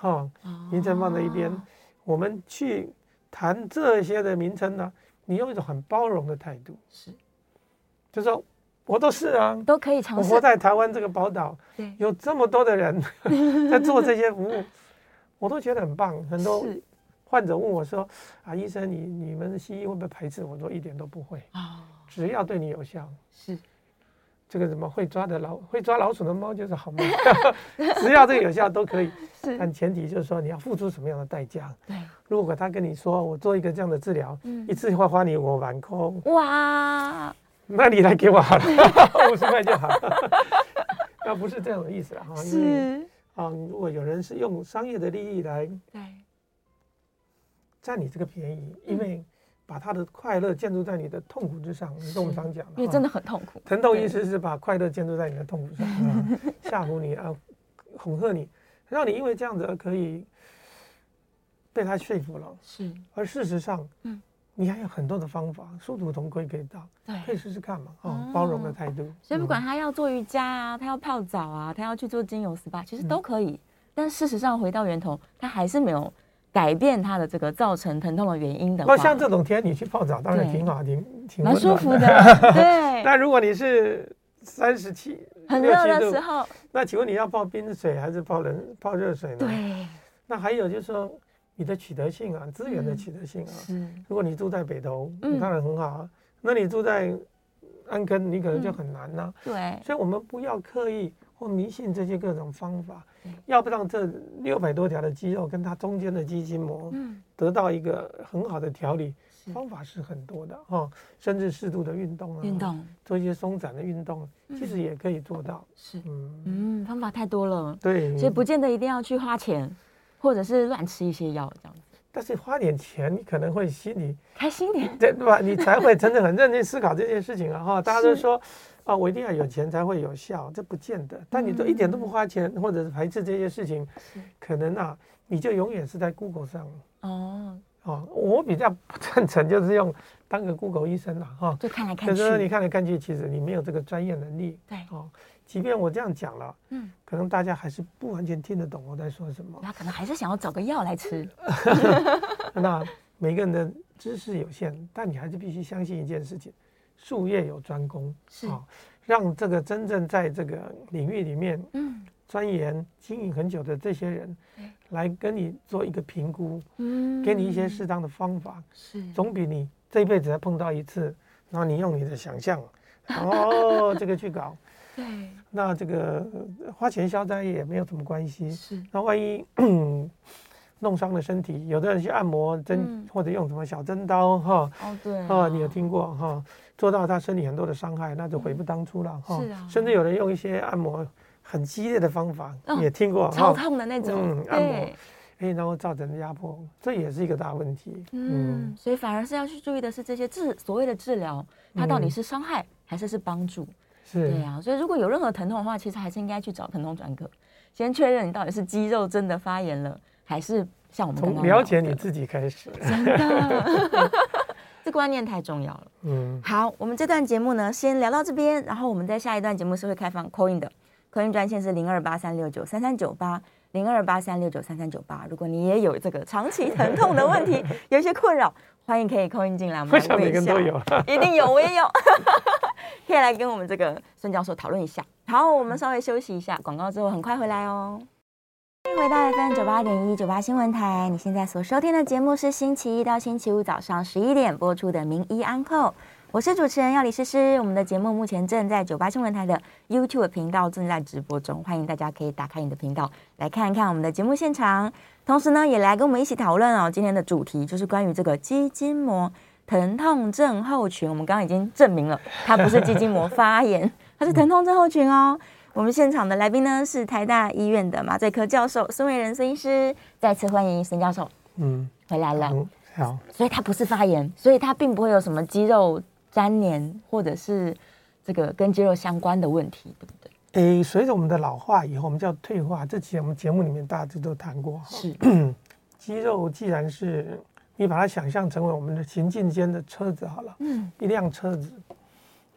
[0.00, 0.30] 哈，
[0.70, 1.50] 名称放在一边，
[2.04, 2.92] 我们去
[3.30, 4.92] 谈这些的名称呢，
[5.24, 7.12] 你用一种很包容的态度，是，
[8.12, 8.42] 就说
[8.86, 10.28] 我都是啊，都可以尝试。
[10.28, 13.02] 我活在台湾这个宝岛，对，有这么多的人
[13.70, 14.64] 在做这些服务，
[15.38, 16.22] 我都觉得很棒。
[16.24, 16.66] 很多
[17.24, 18.08] 患者问我说
[18.44, 21.42] ：“啊，医生，你你们的西医会不会排斥？”我说：“一点都不会。”
[22.08, 23.58] 只要对你有效，是
[24.48, 27.04] 这个什么会抓的老会抓老鼠的猫就是好猫，
[28.00, 29.10] 只要这个有效都可以。
[29.44, 31.72] 是，但前提就是说你要付出什么样的代价。
[31.86, 35.96] 对，如果他跟你说我做一个这样的治疗，嗯，一次会花你我万块，
[36.32, 38.64] 哇，那你来给我好了，
[39.30, 40.18] 五十块就好了。
[41.24, 42.34] 那不是这样的意思了哈。
[42.36, 43.06] 是
[43.36, 46.00] 啊，如果有人是用商业的利益来对
[47.80, 49.24] 占你这个便宜，因为。
[49.68, 53.60] 把他的快乐建筑在你的痛苦之上，你跟我们常讲，因为真的很痛苦。
[53.66, 55.86] 疼痛意思是把快乐建筑在你的痛苦上，
[56.62, 57.34] 吓唬你啊，
[57.98, 58.48] 恐吓你，
[58.88, 60.26] 让你因为这样子而可以
[61.70, 62.56] 被他说服了。
[62.62, 64.22] 是，而事实上，嗯，
[64.54, 69.06] 你还有很多的方法，殊途同归可以到，对，可以试试看嘛，啊，包容的态度。
[69.20, 73.60] 所以不管他要做瑜伽啊，他要泡澡啊，他要去做精油 SPA，其实都可以。
[73.94, 76.10] 但事实上回到源头，他还是没有。
[76.58, 82.00] 改变它的这个造成疼痛的原因的话，那像这种天你去泡澡当然挺好，挺挺蛮舒服的。
[82.52, 83.02] 对。
[83.06, 84.10] 那如果你是
[84.42, 89.46] 三十七很热的时候，那请问你要泡冰水还是泡冷泡热水呢？
[89.46, 89.86] 对。
[90.26, 91.08] 那还有就是说
[91.54, 93.54] 你的取得性啊，资源的取得性啊。
[93.64, 93.86] 是。
[94.08, 96.10] 如果你住在北投，你当然很好啊。
[96.40, 97.16] 那你住在
[97.88, 99.32] 安坑，你可能就很难呐。
[99.44, 99.78] 对。
[99.84, 103.04] 所以我们不要刻意或迷信这些各种方法。
[103.46, 104.08] 要不让这
[104.40, 106.92] 六百多条的肌肉跟它中间的肌筋膜，
[107.36, 109.14] 得到一个很好的调理，
[109.52, 115.64] 方法是很多的哈，甚至适度的运动啊，运动做一些松展的运动，其实也可以做到。
[115.74, 119.70] 是，嗯嗯，方法太多了，对，所以不见得一定要去花钱，
[120.18, 121.98] 或者是乱吃一些药这样子。
[122.10, 125.38] 但是花点钱，你可能会心里开心点，对对吧？
[125.40, 127.82] 你才会真的很认真思考这件事情啊哈。
[127.82, 128.40] 大家都说。
[128.88, 131.20] 啊，我一定要有钱才会有效，这不见得。
[131.28, 133.86] 但你都一点都不花钱，或者是排斥这些事情，
[134.40, 136.66] 可能啊，你就永远是在 Google 上。
[137.02, 139.94] 哦哦，我比较不赞成，就是用
[140.26, 141.54] 当个 Google 医生了哈。
[141.60, 144.58] 就看来看去，你看来看去，其实你没有这个专业能力。
[144.66, 144.78] 对。
[144.90, 145.06] 哦，
[145.44, 149.60] 即便我这样讲了，嗯，可能大家还是不完全听得懂我在说什么。
[149.62, 151.28] 那可能还是想要找个药来吃。
[152.54, 152.82] 那
[153.18, 156.50] 每个人的知识有限，但你还是必须相信一件事情。
[156.98, 158.46] 术业有专攻，是。
[158.48, 158.62] 啊，
[159.06, 164.36] 让这个真正在这个领域里面，嗯，钻研经营很久的这些人，
[164.90, 171.14] 来跟你做一个评估，嗯，给你一些适当的方法，是，总比你这一辈子才碰到一次，
[171.50, 172.62] 然后你用你的想象，
[173.08, 174.54] 哦，这个去搞，
[174.94, 176.26] 对，那这个
[176.76, 179.44] 花钱消灾也没有什么关系，是，那万一。
[180.80, 186.44] 弄伤了身体，有的人去按摩针，嗯、或者用什么小针刀，哈，哦对，啊，你有听过哈？
[186.78, 189.46] 做到他身体很多的伤害，那就悔不当初了，哈、嗯。
[189.46, 189.66] 是啊。
[189.68, 191.06] 甚至有人用一些按摩
[191.42, 194.72] 很激烈的方法，哦、也听过，超痛的那种，嗯，按摩，
[195.40, 198.04] 哎，然后造成的压迫，这也是一个大问题。
[198.12, 203.66] 嗯，嗯所以反而是要去注意的是这些治所谓的治疗，它到底是伤害还是是帮助？
[204.04, 204.30] 是、嗯。
[204.30, 207.28] 对啊，所以如果有任何疼痛的话，其实还是应该去找疼痛专科，
[207.74, 209.98] 先确认你到底是肌肉真的发炎了。
[210.24, 214.10] 还是像我们从了解你自己开始，真的，
[214.88, 215.86] 这观念太重要了。
[216.04, 220.72] 嗯，好，我们这段节目呢，先聊到这边，然后我们在下一段节目是会开放 call in 的
[221.12, 223.38] ，call in 专线是零二八三六九三三九八
[223.72, 225.26] 零二八三六九三三九八。
[225.28, 228.50] 如果你也有这个长期疼痛的问题， 有一些困扰，
[228.86, 230.58] 欢迎可以 call in 进来，我们来问一下。
[231.06, 231.84] 一定有，我也有，
[233.06, 235.04] 可以来跟我们这个孙教授讨论一下。
[235.26, 238.00] 好，我们稍微休息一下，广告之后很快回来哦。
[238.88, 245.76] 欢迎回到 FM 九八点一九八新闻台，你现在所收听的节目是星期一到星期五早上十一点播出的《名医安扣》，
[246.30, 247.58] 我是主持人药理诗诗。
[247.58, 254.90] 我们的节目目前正在九八新闻台的 YouTube 频道正在直播中，欢迎大家可以打开你的频道来看一看我们的节目现场，
[255.26, 256.90] 同时呢也来跟我们一起讨论哦。
[256.90, 259.30] 今天的主题就是关于这个肌筋膜
[259.66, 265.38] 疼痛症候群，我们刚刚已经证明了它不是肌筋膜发炎，它是疼痛症候群哦。
[265.78, 271.30] 我们现场的来宾呢是台大医院的麻醉科教授孙伟仁孙医师，再次欢迎孙教授。
[271.54, 272.50] 嗯，回来了。
[272.96, 277.72] 好，所以他不是发炎，所以他并不会有什么肌肉粘连或者是
[278.24, 280.32] 这个跟肌肉相关的问题，对不对？
[280.60, 282.84] 诶，随着我们的老化以后，我们叫退化。
[282.84, 284.82] 这期我们节目里面大致都谈过。
[284.84, 285.16] 是，
[285.96, 287.40] 肌 肉既然是
[287.76, 291.70] 你把它想象成为我们的行进间的车子好了，嗯，一辆车子。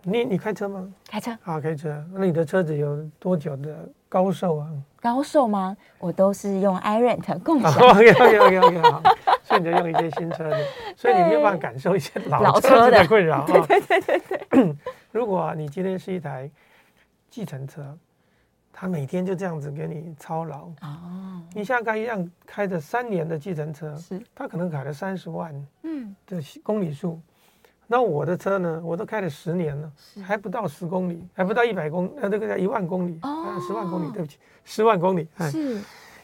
[0.04, 0.92] 你你开车吗？
[1.08, 2.04] 开车啊，开车。
[2.14, 4.70] 那你的车子有多久的高寿啊？
[5.00, 5.76] 高寿吗？
[6.00, 7.72] 我都是用 iRent 共享。
[7.72, 9.04] OK OK OK OK 好。
[9.44, 10.58] 所以你就用一些新车的，
[10.96, 13.46] 所以你没有办法感受一些老车的困扰啊。
[13.68, 14.76] 对对对对对。
[15.12, 16.50] 如果你今天是一台
[17.30, 17.98] 计程车，
[18.72, 21.42] 他每天就这样子给你操劳哦。
[21.54, 27.20] 你像刚一辆开着三年的计程车，是，他可能开了三十万嗯的公里数。
[27.92, 29.92] 那我的车呢，我都开了十年了，
[30.24, 35.78] 还不到十公里，还不到一百公，呃，这个叫一万公里，啊，十万公里，对不起，十万公里，是，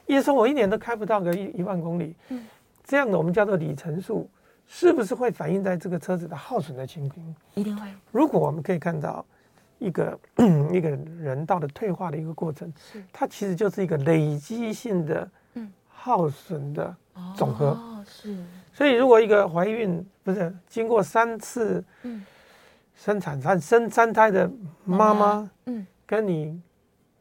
[0.06, 2.42] 意思说我一年都开不到个一一万公里，嗯，
[2.86, 4.30] 这样的我们叫做里程数，
[4.66, 7.36] 是不是会反映在这个车子的耗损的情况？
[7.56, 7.86] 一定会。
[8.14, 9.26] 如果我们可以看到
[9.78, 10.18] 一个
[10.72, 16.96] 一个人道的退化的一个过程，是，它其实就是一个累积性的，嗯，耗损的
[17.36, 18.38] 总和，哦，是。
[18.74, 21.84] 所以，如果一个怀孕不是经过三次
[22.96, 24.50] 生产、产生三胎的
[24.86, 26.62] 妈妈，嗯，跟你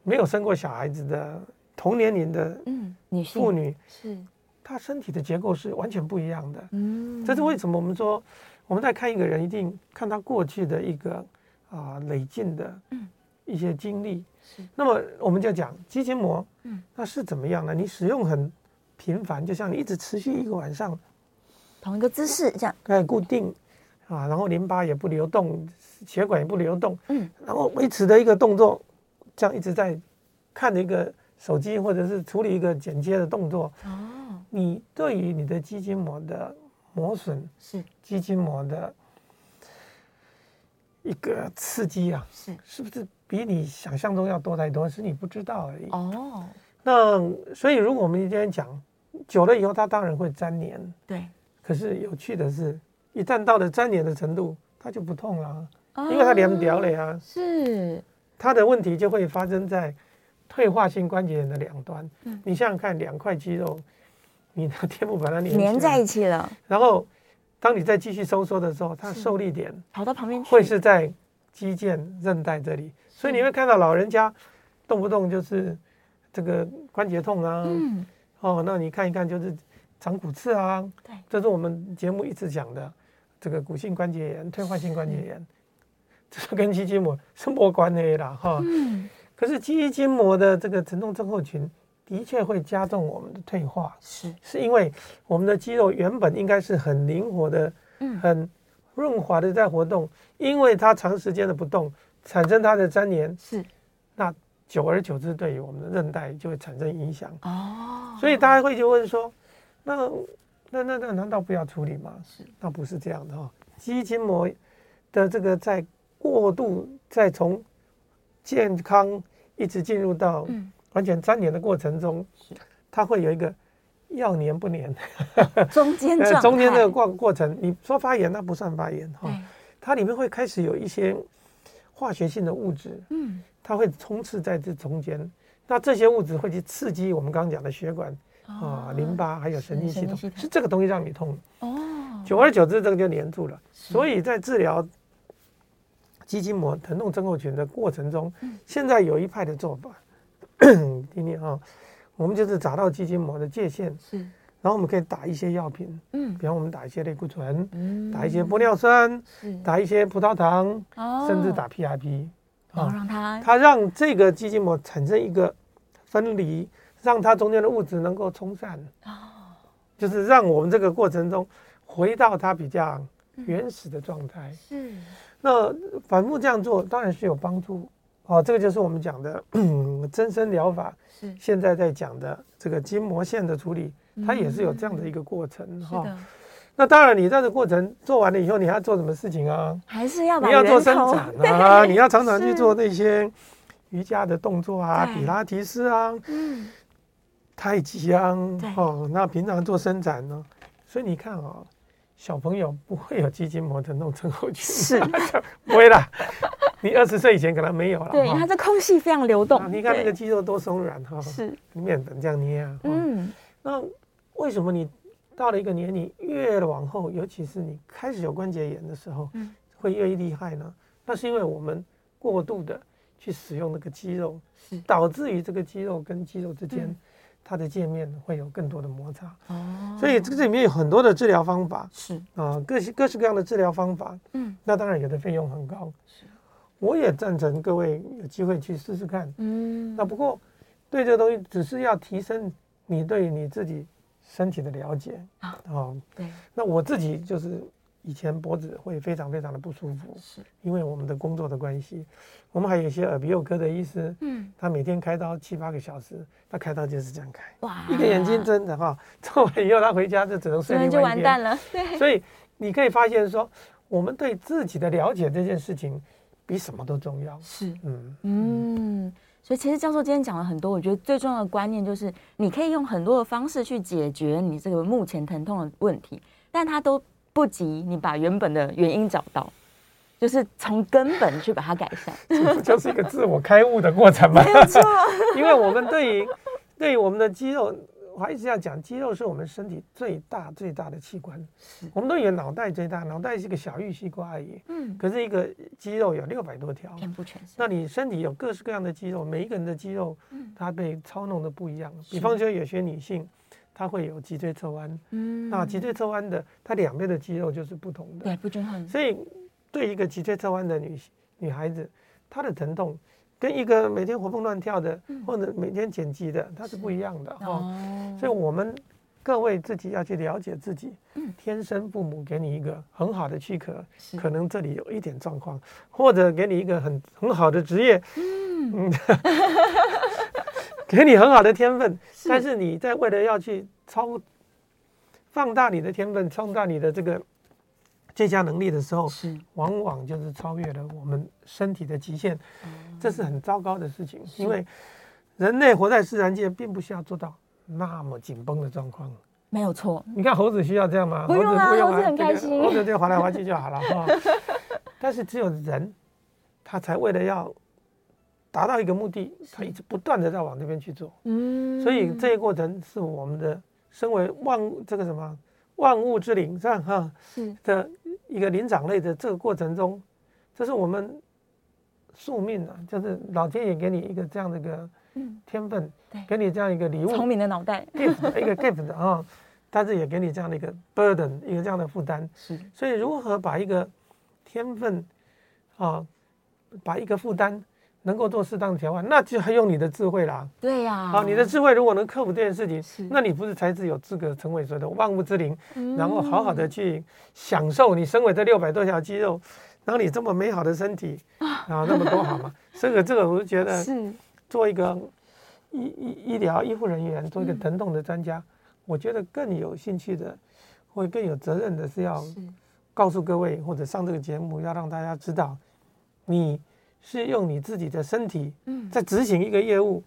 [0.02, 1.40] 没有生过小孩子的
[1.74, 4.18] 同年龄的嗯女妇女是，
[4.62, 6.68] 她身体的结构是完全不一样的。
[6.72, 7.78] 嗯，这是为什么？
[7.78, 8.22] 我们说
[8.66, 11.24] 我们在看一个人，一定看他过去的一个
[11.70, 12.78] 啊累进的
[13.44, 14.22] 一些经历。
[14.42, 17.72] 是，那么我们就讲肌筋膜，嗯，那是怎么样呢？
[17.72, 18.52] 你使用很
[18.96, 20.98] 频繁，就像你一直持续一个晚上。
[21.80, 23.54] 同一个姿势这样，哎，固定
[24.08, 25.68] 啊，然后淋巴也不流动，
[26.04, 28.82] 血管也不流动，嗯，然后维持的一个动作，
[29.36, 29.96] 这样一直在
[30.52, 36.52] 看着一个手机或者是处理一个剪接的动作，哦，你对于你的肌筋膜的
[36.92, 38.92] 磨损是肌筋膜的
[41.02, 44.88] 一个刺激啊，是是不是比你想象中要多太多？
[44.88, 45.88] 是你不知道而已。
[45.90, 46.44] 哦，
[46.86, 47.20] 那
[47.52, 48.80] 所以如果我们今天讲
[49.26, 51.24] 久了以后，它当然会粘连，对。
[51.60, 52.78] 可是有趣的是，
[53.12, 57.18] 一旦到了粘连的程度，它就不痛了，哦、因为它连掉了呀。
[57.20, 58.00] 是，
[58.38, 59.92] 它的问题就会发生在
[60.48, 62.08] 退化性关节炎的两端。
[62.22, 63.80] 嗯，你想想看，两块肌肉，
[64.52, 66.48] 你的 天幕把它粘粘在一起了。
[66.68, 67.04] 然后，
[67.58, 71.12] 当你再继续收缩的时候，它受力点跑到旁边去，会是在
[71.50, 72.92] 肌腱韧带这里。
[73.08, 74.32] 所以你会看到老人家
[74.86, 75.76] 动不动就是
[76.36, 77.64] 这个关节痛啊。
[77.66, 78.06] 嗯，
[78.40, 79.56] 哦，那你看一看就是。
[79.98, 82.92] 长骨刺啊，对，这是我们节目一直讲的，
[83.40, 85.46] 这个骨性关节炎、退化性关节炎，
[86.30, 88.60] 这是跟肌筋膜是没关系的哈。
[88.62, 89.08] 嗯。
[89.34, 91.68] 可是肌筋膜的这个疼痛症候群
[92.04, 94.92] 的确会加重我们的退化，是，是因为
[95.26, 98.50] 我们的肌肉原本应该是很灵活的，嗯，很
[98.94, 101.90] 润滑的在活动，因为它长时间的不动，
[102.22, 103.64] 产生它的粘连，是，
[104.14, 104.32] 那
[104.68, 107.30] 久而久之对于我们的韧带就会产生影响。
[107.42, 108.16] 哦。
[108.20, 109.32] 所以大家会就问说。
[109.88, 109.94] 那
[110.68, 112.12] 那那那难道不要处理吗？
[112.24, 113.50] 是，那不是这样的哈、哦。
[113.76, 114.50] 肌筋膜
[115.12, 115.86] 的这个在
[116.18, 117.62] 过度在从
[118.42, 119.22] 健康
[119.54, 120.44] 一直进入到
[120.92, 122.56] 完全粘连的过程中，嗯、
[122.90, 123.54] 它会有一个
[124.08, 124.92] 要粘不粘
[125.70, 129.32] 中间状态中间这个过过程，你说发炎那不算发炎哈，哦、
[129.80, 131.14] 它里面会开始有一些
[131.92, 135.28] 化学性的物质，嗯，它会充斥在这中间，
[135.66, 138.16] 那这些物质会去刺激我们刚刚讲的血管。
[138.46, 142.22] 啊，淋巴还有神经系统，是，是这个东西让你痛哦。
[142.24, 143.60] 久而久之，这个就黏住了。
[143.72, 144.86] 所以在治疗
[146.24, 149.90] 肌筋膜疼痛症候群的过程中，嗯、现在有一派的做法，
[150.60, 151.58] 听听啊，
[152.14, 154.18] 我们就是找到肌筋膜的界限，是，
[154.62, 162.28] 然后我们可以打一些药品，嗯，比方我们打一些类固醇，嗯，打一些玻尿酸，是打一些葡萄糖，哦、甚至打 PRP，
[162.76, 165.54] 然后让它它让这个肌筋膜产生一个
[166.04, 166.68] 分离。
[167.02, 169.12] 让它中间的物质能够冲散，哦，
[169.96, 171.46] 就是让我们这个过程中
[171.84, 173.00] 回到它比较
[173.36, 174.50] 原始的状态。
[174.54, 174.92] 是，
[175.40, 175.72] 那
[176.08, 177.88] 反复这样做当然是有帮助。
[178.24, 179.44] 哦，这个就是我们讲的
[180.10, 180.92] 增生疗法。
[181.08, 183.92] 是，现在在讲的这个筋膜线的处理，
[184.26, 185.80] 它也是有这样的一个过程。
[185.82, 186.04] 哈，
[186.76, 189.74] 那当然，你在这个过程做完了以后，你还要做什么事情啊？
[189.86, 193.30] 还是要你要做伸展啊， 你要常常去做那些
[193.90, 196.14] 瑜伽的动作啊，比拉提斯啊。
[196.28, 196.68] 嗯。
[197.58, 198.36] 太极啊，
[198.76, 200.44] 哦，那平常做伸展呢，
[200.86, 201.66] 所以你看哦，
[202.14, 205.00] 小朋友不会有肌筋膜的那种症候群，是
[205.64, 206.06] 不会啦。
[206.82, 209.72] 你二十岁以前可能没有了，对，它这空气非常流动。
[209.72, 212.78] 你看那个肌肉多松软哈，是面粉这样捏啊。
[212.82, 213.82] 嗯，那
[214.34, 214.86] 为什么你
[215.36, 220.74] 到了一个年龄越往后，尤其是你开始有关节炎的时候，嗯，会越厉害呢？
[221.04, 221.84] 那是因为我们
[222.18, 222.80] 过度的
[223.18, 224.40] 去使用那个肌肉，
[224.86, 226.96] 导致于这个肌肉跟肌肉之间。
[227.48, 232.20] 它的界面会有更多的摩擦，哦，所以这个里面有很多的治疗方法，是。
[232.34, 236.26] 啊，各式各式各样的治疗方法，嗯，那当然有的费用很高，是，
[236.80, 240.40] 我也赞成各位有机会去试试看，嗯，那不过
[240.90, 242.52] 对这个东西只是要提升
[242.84, 243.86] 你对你自己
[244.26, 247.62] 身体的了解啊，哦，对，那我自己就是。
[248.08, 252.06] 以前脖子会非常非常的不舒服，是因为我们的工作的关系。
[252.52, 260.76] 我们还有一些耳鼻喉科的医师，嗯，他每天开刀七八个小时，他开刀就是这样开，哇，一个眼睛睁着哈， 做完以后他回家就只能睡。
[260.76, 261.98] 那就完蛋了，对。
[261.98, 262.22] 所以
[262.56, 263.50] 你可以发现说，
[263.88, 266.00] 我们对自己的了解这件事情
[266.46, 267.36] 比什么都重要。
[267.40, 269.12] 是，嗯嗯。
[269.46, 277.00] 嗯所以其实教授今天讲了很多，我觉得最重要的观念就是，你可以用很多的方式去解决你这个目前疼痛的问题，但它都
[277.32, 279.48] 不及你把原本的原因找到，
[280.18, 284.42] 就是从根本去把它改善， 这不就是一个自我开悟的过程吗？
[284.44, 284.82] 没有错，
[285.38, 286.28] 因为我们对于
[286.76, 287.72] 对于我们的肌肉。
[288.16, 291.38] 我还是要讲，肌肉是我们身体最大最大的器官。
[291.58, 294.58] 是，我们都以为脑袋最大，脑袋是个小玉西瓜而已。
[294.68, 297.56] 嗯，可是一个肌肉有六百多条，遍布全身。
[297.58, 300.16] 那你身体有各式各样的肌肉，每一个人的肌肉，
[300.54, 301.92] 它被操弄的不一样。
[302.10, 303.28] 比方说，有些女性，
[303.74, 304.98] 她会有脊椎侧弯。
[305.10, 308.24] 嗯，那脊椎侧弯的，它两边的肌肉就是不同的。
[308.24, 308.88] 对，不均衡。
[308.88, 309.14] 所以，
[309.70, 310.98] 对一个脊椎侧弯的女
[311.36, 311.86] 女孩子，
[312.30, 312.98] 她的疼痛。
[313.38, 317.60] 跟一个每天活蹦乱跳的，或者每天剪辑的，它是不一样的哈。
[318.18, 318.74] 所以，我们
[319.22, 320.94] 各位自己要去了解自己。
[321.36, 323.84] 天生父母给你一个很好的躯壳，
[324.16, 328.90] 可能这里有一点状况，或者给你一个很很好的职业，嗯，
[330.88, 334.20] 给你很好的天分，但是你在为了要去超
[335.32, 337.20] 放大你的天分，放大你的这个。
[338.16, 342.36] 这项能力的时候，是往往就是超越了我们身体的极限，
[342.98, 344.22] 这是很糟糕的事情。
[344.38, 344.64] 因为
[345.36, 347.34] 人类活在自然界，并不需要做到
[347.66, 349.14] 那么紧绷的状况。
[349.50, 351.26] 没有错，你看猴子需要这样吗？
[351.26, 354.06] 不用啊，猴子很开心，猴子就滑来滑去就好了哈。
[354.98, 355.92] 但是只有人，
[356.64, 357.52] 他才为了要
[358.50, 361.12] 达到一个目的，他一直不断的在往这边去做。
[361.24, 365.38] 嗯，所以这一过程是我们的身为万这个什么
[365.76, 366.78] 万物之灵，是吧？
[366.80, 367.90] 哈，是的。
[368.36, 370.00] 一个灵长类的这个过程中，
[370.54, 371.18] 这是我们
[372.14, 374.86] 宿命啊，就是老天爷给你一个这样的一个
[375.46, 379.24] 天分，嗯、给你这样一个礼物，聪明的脑袋，gift 一个 gift 啊，
[379.70, 382.28] 但是也给你这样的一个 burden，一个这样的负担。
[382.34, 383.88] 是，所以如何把一个
[384.44, 385.02] 天分
[385.78, 386.06] 啊，
[386.84, 387.64] 把一个负担。
[388.06, 390.46] 能够做适当的调换，那就还用你的智慧啦。
[390.60, 397.02] 对呀、啊，好，你的智慧如果能克服这件事情，那你不是才是有资格成为所谓的万物之灵，嗯、然后好好的去
[397.34, 399.40] 享受你身为这六百多条肌肉，
[399.84, 402.54] 然后你这么美好的身体啊，那么多好吗？
[402.78, 404.12] 这个这个，我就觉得是
[404.48, 404.96] 做一个
[405.72, 408.44] 医医医疗医护人员，做一个疼痛的专家，嗯、
[408.84, 410.38] 我觉得更有兴趣的，
[410.94, 412.22] 会更有责任的是要
[412.94, 415.56] 告诉各位或者上这个节目，要让大家知道
[416.24, 416.60] 你。
[417.08, 418.52] 是用你自己的身体，
[418.90, 420.02] 在执行一个业务，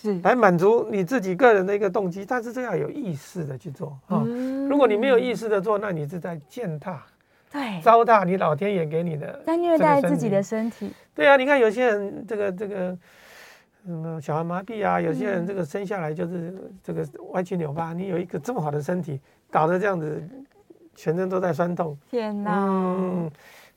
[0.00, 4.22] 是来满足你自己个人的一个动机，但是这要有意识的去做啊。
[4.68, 7.02] 如果你没有意识的做，那你是在践踏，
[7.50, 10.92] 对，糟蹋你老天爷给你的，在虐待自己的身体。
[11.12, 12.96] 对啊，你看有些人这个这个，
[13.88, 19.20] 嗯，小儿麻痹啊，有些人这个生下来就是这个歪七扭八，你有一个这么好的身体，
[19.50, 20.22] 搞得这样子，
[20.94, 21.98] 全身都在酸痛。
[22.08, 23.28] 天哪，嗯，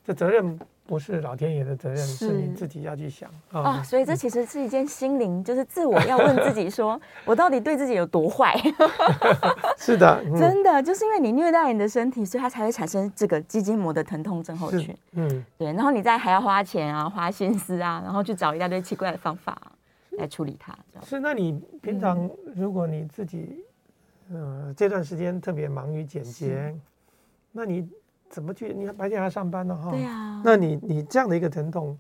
[0.06, 0.60] 这责任。
[0.92, 3.80] 不是老天爷的责任，是，是你自己要去想啊。
[3.80, 8.54] 哦，所以这其实是一件心灵，就是自我要问自己说： 我到底对自己有多坏？
[9.80, 14.94] 是的，嗯、真的就是因为你虐待你的身体，所以它才会产生这个肌筋膜的疼痛症候群。
[15.14, 15.72] 嗯，对。
[15.72, 19.58] 然后你再还要花钱啊，花心思啊，然后去找一大堆奇怪的方法
[20.18, 20.78] 来处理它。
[21.06, 23.64] 是，那你平常如果你自己，
[24.30, 26.76] 嗯、呃，这段时间特别忙于剪接，
[27.54, 27.88] 那你。
[28.32, 28.74] 怎么去？
[28.74, 29.92] 你白天还要上班呢，哈。
[29.92, 30.42] 对呀。
[30.44, 31.96] 那你你这样的一个疼痛，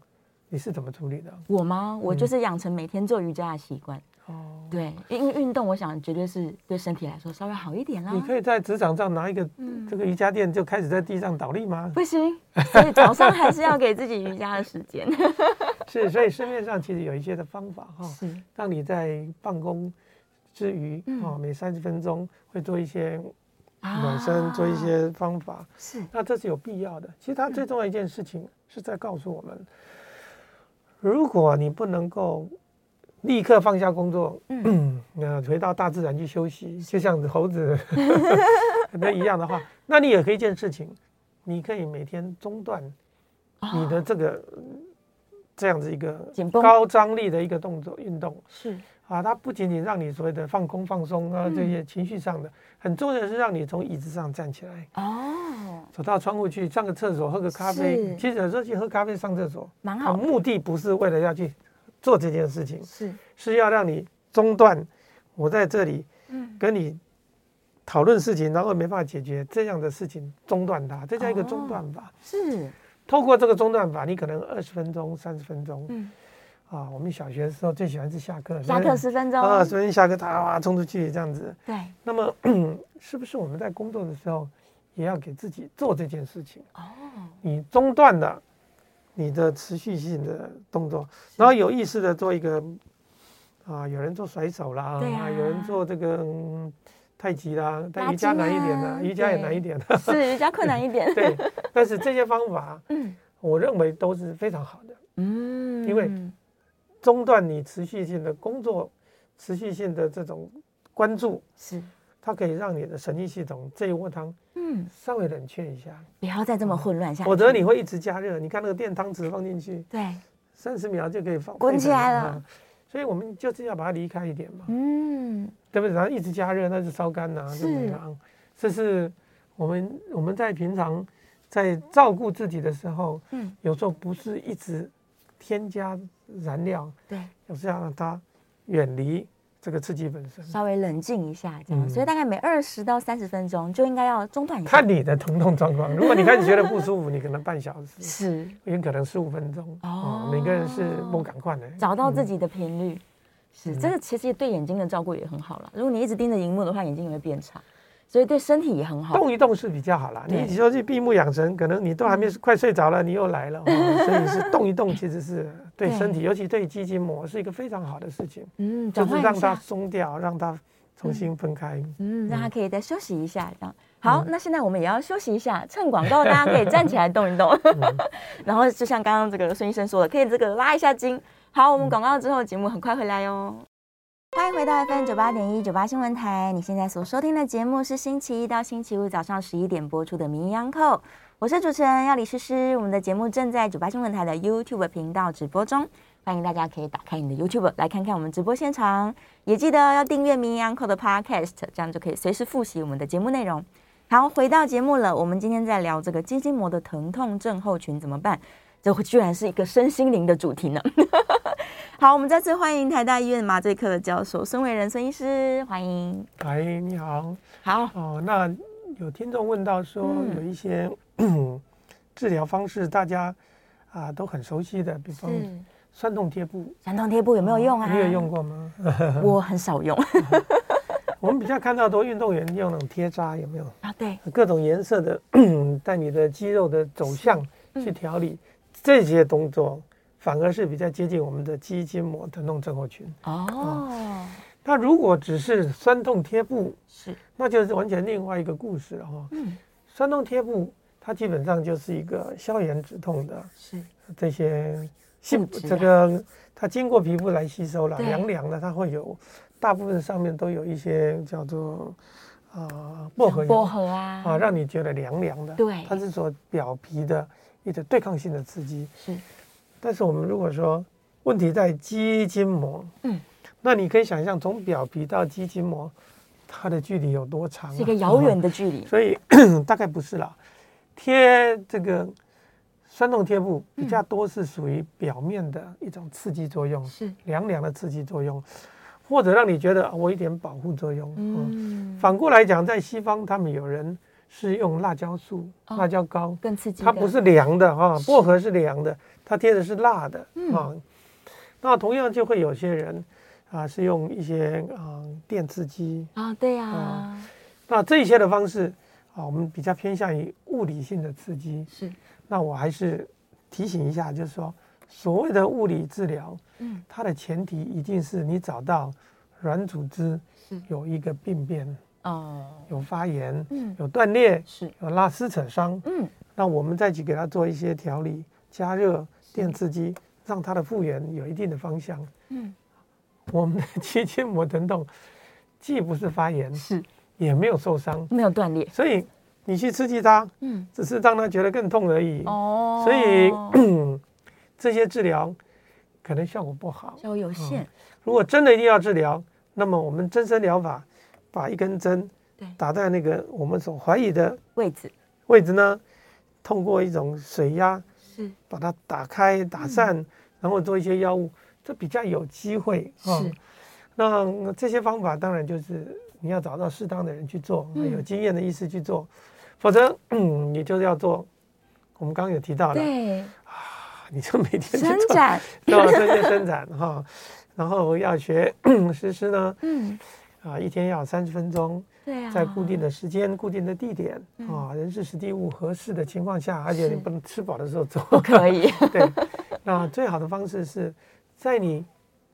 [0.47, 1.31] 你是怎么处理的？
[1.47, 1.99] 我吗？
[2.01, 4.01] 我就是养成每天做瑜伽的习惯。
[4.27, 4.33] 哦。
[4.71, 8.13] 对，因为运动，我想绝对是对身体来说稍微好一点啦。
[8.13, 9.47] 你可以在职场上拿一个
[9.89, 11.91] 这个瑜伽垫，就开始在地上倒立吗？
[11.93, 12.39] 不行，
[12.71, 15.05] 所以早上还是要给自己瑜伽的时间。
[15.89, 19.91] 是，所以市面上其实有一些的方法哈，是让你在办公
[20.53, 23.21] 之余啊，每三十分钟会做一些。
[23.81, 27.09] 暖身做一些方法，啊、是，那这是有必要的。
[27.19, 29.67] 其实它最重要一件事情是在告诉我们，嗯、
[30.99, 32.47] 如果你不能够
[33.21, 37.77] 立刻放下工作，嗯，那 回到大自然去休息，就像猴子
[38.93, 40.93] 那一样的话，那你也可以一件事情，
[41.43, 42.83] 你可以每天中断
[43.73, 44.41] 你的这个、哦、
[45.55, 48.77] 这样子一个高张力的一个动作运动，是。
[49.11, 57.97] 啊，它不仅仅让你所谓的放空放松啊，这些情绪上的，嗯、很重要的是让你从椅子上站起来，哦，走到窗户去上个厕所，喝个咖啡。
[57.97, 60.15] 是其实有时候去喝咖啡、上厕所，蛮好。
[60.15, 61.53] 目的不是为了要去
[62.01, 64.81] 做这件事情，是是要让你中断
[65.35, 66.05] 我在这里，
[66.57, 66.97] 跟你
[67.85, 72.03] 讨论事情，然后没办法解决这样的事情，中断它，这叫一个中断法。
[72.03, 72.69] 哦、是，
[73.05, 76.09] 透过这个中断法，你可能二十分钟、三十分钟，嗯。
[76.71, 81.53] 啊，我们小学的时候最喜欢是下课，下课十分钟啊，所以下课他哇冲出去这样子。
[81.65, 82.33] 对，那么
[82.97, 84.47] 是不是我们在工作的时候
[84.95, 86.63] 也要给自己做这件事情。
[86.75, 86.81] 哦，
[87.41, 88.41] 你中断了
[89.13, 91.05] 你的持续性的动作，
[91.35, 92.63] 然后有意识的做一个
[93.65, 96.71] 啊，有人做甩手啦，啊，啊，有人做这个、嗯、
[97.17, 101.11] 太极啦，但瑜伽难一点的，啊，瑜伽也难一点的，是瑜伽困难一点。
[101.13, 101.35] 对，
[101.73, 104.95] 但是这些方法，嗯，我认为都是非常好的。
[105.17, 106.09] 嗯，因为
[107.01, 108.89] 中断你持续性的工作，
[109.37, 110.49] 持续性的这种
[110.93, 111.81] 关注是。
[112.23, 115.89] 它可以让你的神经系统这一锅汤，嗯，稍微冷却一下，
[116.19, 118.37] 不要再这么混乱下去，否则你会一直加热。
[118.37, 120.13] 你看那个电汤匙放进去，对，
[120.53, 122.43] 三十秒就可以放滚起来了。
[122.87, 125.95] 所以我们就是要把它离开一点嘛，嗯，对不对？
[125.95, 127.93] 然后一直加热那就烧干呐，是不是？
[128.55, 129.11] 这是
[129.55, 131.03] 我们我们在平常
[131.49, 134.87] 在照顾自己的时候，嗯，有时候不是一直
[135.39, 135.99] 添加
[136.41, 138.19] 燃料，对，就是要让它
[138.67, 139.27] 远离。
[139.63, 144.71] 这个刺激本身，稍微冷静一下，这样，嗯、所以大概每二十到三十分钟就应该要中断一下。
[144.71, 149.63] 看你的疼痛状况， 如果你开始觉得不舒服，你可能半小时，是，也可能十五分钟。
[149.83, 152.99] 哦、嗯，每个人是不赶快的，找到自己的频率，嗯、
[153.53, 155.71] 是这个其实对眼睛的照顾也很好了。
[155.75, 157.61] 如果你一直盯着荧幕的话，眼睛也会变差。
[158.11, 160.25] 所以对身体也很好，动一动是比较好啦。
[160.27, 163.63] 你说去闭目养神，可能你都还没快睡着了，你又来了。
[164.03, 168.45] 所以是动一动，其实是对身体，尤其对肌筋膜是一个非常好的事情。
[168.57, 170.59] 嗯，就是让它松掉，让它
[170.97, 171.81] 重新分开。
[171.99, 173.73] 嗯，让它可以再休息一下，这样。
[173.99, 177.57] 好，那现在我们也要休息一下，趁广告，大家可以站起来动一动。
[178.43, 181.17] 然后就像刚刚这个孙医生说的，可以这个拉一下筋。
[181.51, 183.55] 好，我们广告之后节目很快回来哟。
[184.33, 186.53] 欢迎回到 FM 九八点一九八新闻台。
[186.53, 190.95] 你现在所收听的节目是星期一到星期五早上十一点播出的《名医央叩》，
[191.37, 192.77] 我是主持人要李诗诗。
[192.77, 195.85] 我们的节目正在九八新闻台的 YouTube 频道直播中，
[196.23, 199.13] 欢迎大家可以打开你的 YouTube 来看看我们直播现场，
[199.43, 203.65] 也记得要订阅《名医央叩》的 Podcast，这样就可以随时复习我们的节目内容。
[204.09, 208.39] 好，回到节目了，我们今天在聊这个肌筋膜的疼痛症候群怎么办？
[208.81, 210.81] 这居然是一个身心灵的主题呢。
[211.99, 216.25] 好，我们再次欢迎台大医院麻醉科的教授孙伟仁孙医师，欢迎。
[216.39, 217.35] 哎，你好。
[217.61, 217.83] 好。
[217.93, 218.51] 哦，那
[218.97, 221.61] 有听众问到说，有一些、嗯、
[222.15, 223.33] 治疗方式，大家
[223.91, 225.29] 啊都很熟悉的，比方
[225.91, 226.73] 酸痛贴布。
[226.83, 227.87] 酸痛贴布有没有用啊？
[227.93, 228.73] 你有用过吗？
[229.21, 229.95] 我很少用。
[231.19, 233.65] 我们比较看到多运动员用那种贴扎，有没有？
[233.81, 234.17] 啊，对。
[234.33, 235.21] 各种颜色的，
[235.83, 237.39] 带你的肌肉的走向
[237.75, 238.39] 去调理。
[238.83, 239.81] 这些动作
[240.17, 243.47] 反而是比较接近我们的肌筋膜疼痛症候群哦。
[243.51, 244.27] 哦，
[244.63, 249.27] 那如果只是酸痛贴布，是，那就是完全另外一个故事了哈。
[249.31, 249.57] 嗯，
[249.87, 253.81] 酸痛贴布它基本上就是一个消炎止痛的，是
[254.15, 254.89] 这些
[255.21, 256.23] 性这个
[256.53, 259.17] 它经过皮肤来吸收了，凉凉的，它会有
[259.59, 261.93] 大部分上面都有一些叫做
[262.51, 265.55] 啊薄荷薄荷啊啊，让你觉得凉凉的。
[265.55, 267.27] 对，它是说表皮的。
[267.63, 269.15] 一个对抗性的刺激是，
[269.79, 270.83] 但是我们如果说
[271.23, 273.19] 问题在肌筋膜，嗯，
[273.61, 275.91] 那你可以想象从表皮到肌筋膜，
[276.47, 277.75] 它的距离有多长啊？
[277.75, 279.15] 是一个遥远的距离， 所以
[279.65, 280.35] 大概不是啦。
[280.95, 282.07] 贴这个
[282.87, 288.43] 酸痛贴布比较多是属于表面的一种刺激作用，是凉凉的刺激作用，
[289.07, 291.13] 或者让你觉得我一点保护作用。
[291.17, 293.95] 嗯，反过来讲，在西方他们有人。
[294.33, 296.81] 是用辣椒素、哦、辣椒膏，更刺激。
[296.81, 300.19] 它不是凉的哈，薄荷是凉的，它贴的是辣的
[300.53, 300.81] 啊、嗯。
[301.59, 303.03] 那同样就会有些人
[303.51, 307.21] 啊，是用一些啊电刺激啊，对呀、啊。
[307.67, 308.73] 那这些的方式
[309.13, 311.67] 啊，我们比较偏向于物理性的刺激。
[311.69, 311.91] 是。
[312.25, 313.05] 那我还是
[313.49, 314.53] 提醒一下，就是说，
[314.87, 318.89] 所谓的物理治疗，嗯，它的前提一定是你找到
[319.41, 320.17] 软组织
[320.69, 321.67] 有一个病变。
[322.03, 324.71] 哦，有发炎，嗯，有断裂，是。
[324.81, 329.93] 有拉撕扯伤，嗯，那我们再去给他做一些调理，加热、电刺激，
[330.25, 332.53] 让他的复原有一定的方向，嗯，
[333.31, 334.85] 我们的肌筋膜疼痛
[335.59, 336.81] 既不是发炎，是
[337.17, 339.05] 也没有受伤，没有断裂，所以
[339.45, 343.31] 你去刺激他，嗯，只是让他觉得更痛而已，哦，所以
[344.57, 345.31] 这些治疗
[346.01, 347.67] 可能效果不好，效果有限。
[348.03, 349.21] 如果真的一定要治疗，
[349.53, 350.83] 那么我们增生疗法。
[351.31, 352.09] 把一根针
[352.57, 354.91] 打在那个我们所怀疑的位置，
[355.27, 355.79] 位置呢，
[356.43, 357.81] 通过一种水压
[358.15, 358.29] 是。
[358.49, 360.05] 把它打开打散，嗯，
[360.41, 361.31] 然后做一些药物，
[361.63, 363.21] 这比较有机会啊。
[363.21, 363.31] 是，
[363.95, 369.07] 那这些方法当然就是你要找到适当的人去做，嗯，有经验的医师去做，
[369.59, 371.25] 否则嗯，你就是要做
[371.97, 373.21] 我们刚刚有提到的，对。
[373.21, 377.05] 啊，你就每天去做， 伸展，做这些伸展哈，
[377.55, 378.53] 然后要学
[378.93, 379.99] 实施呢，嗯。
[380.43, 388.71] 啊，一天要三十分钟，对啊，在固定的时间、固定的地点、嗯、啊，人事时地物合适的情况下，而且你不能吃饱的时候走，不可以。
[388.91, 389.07] 对，
[389.63, 390.93] 那最好的方式是
[391.37, 391.85] 在你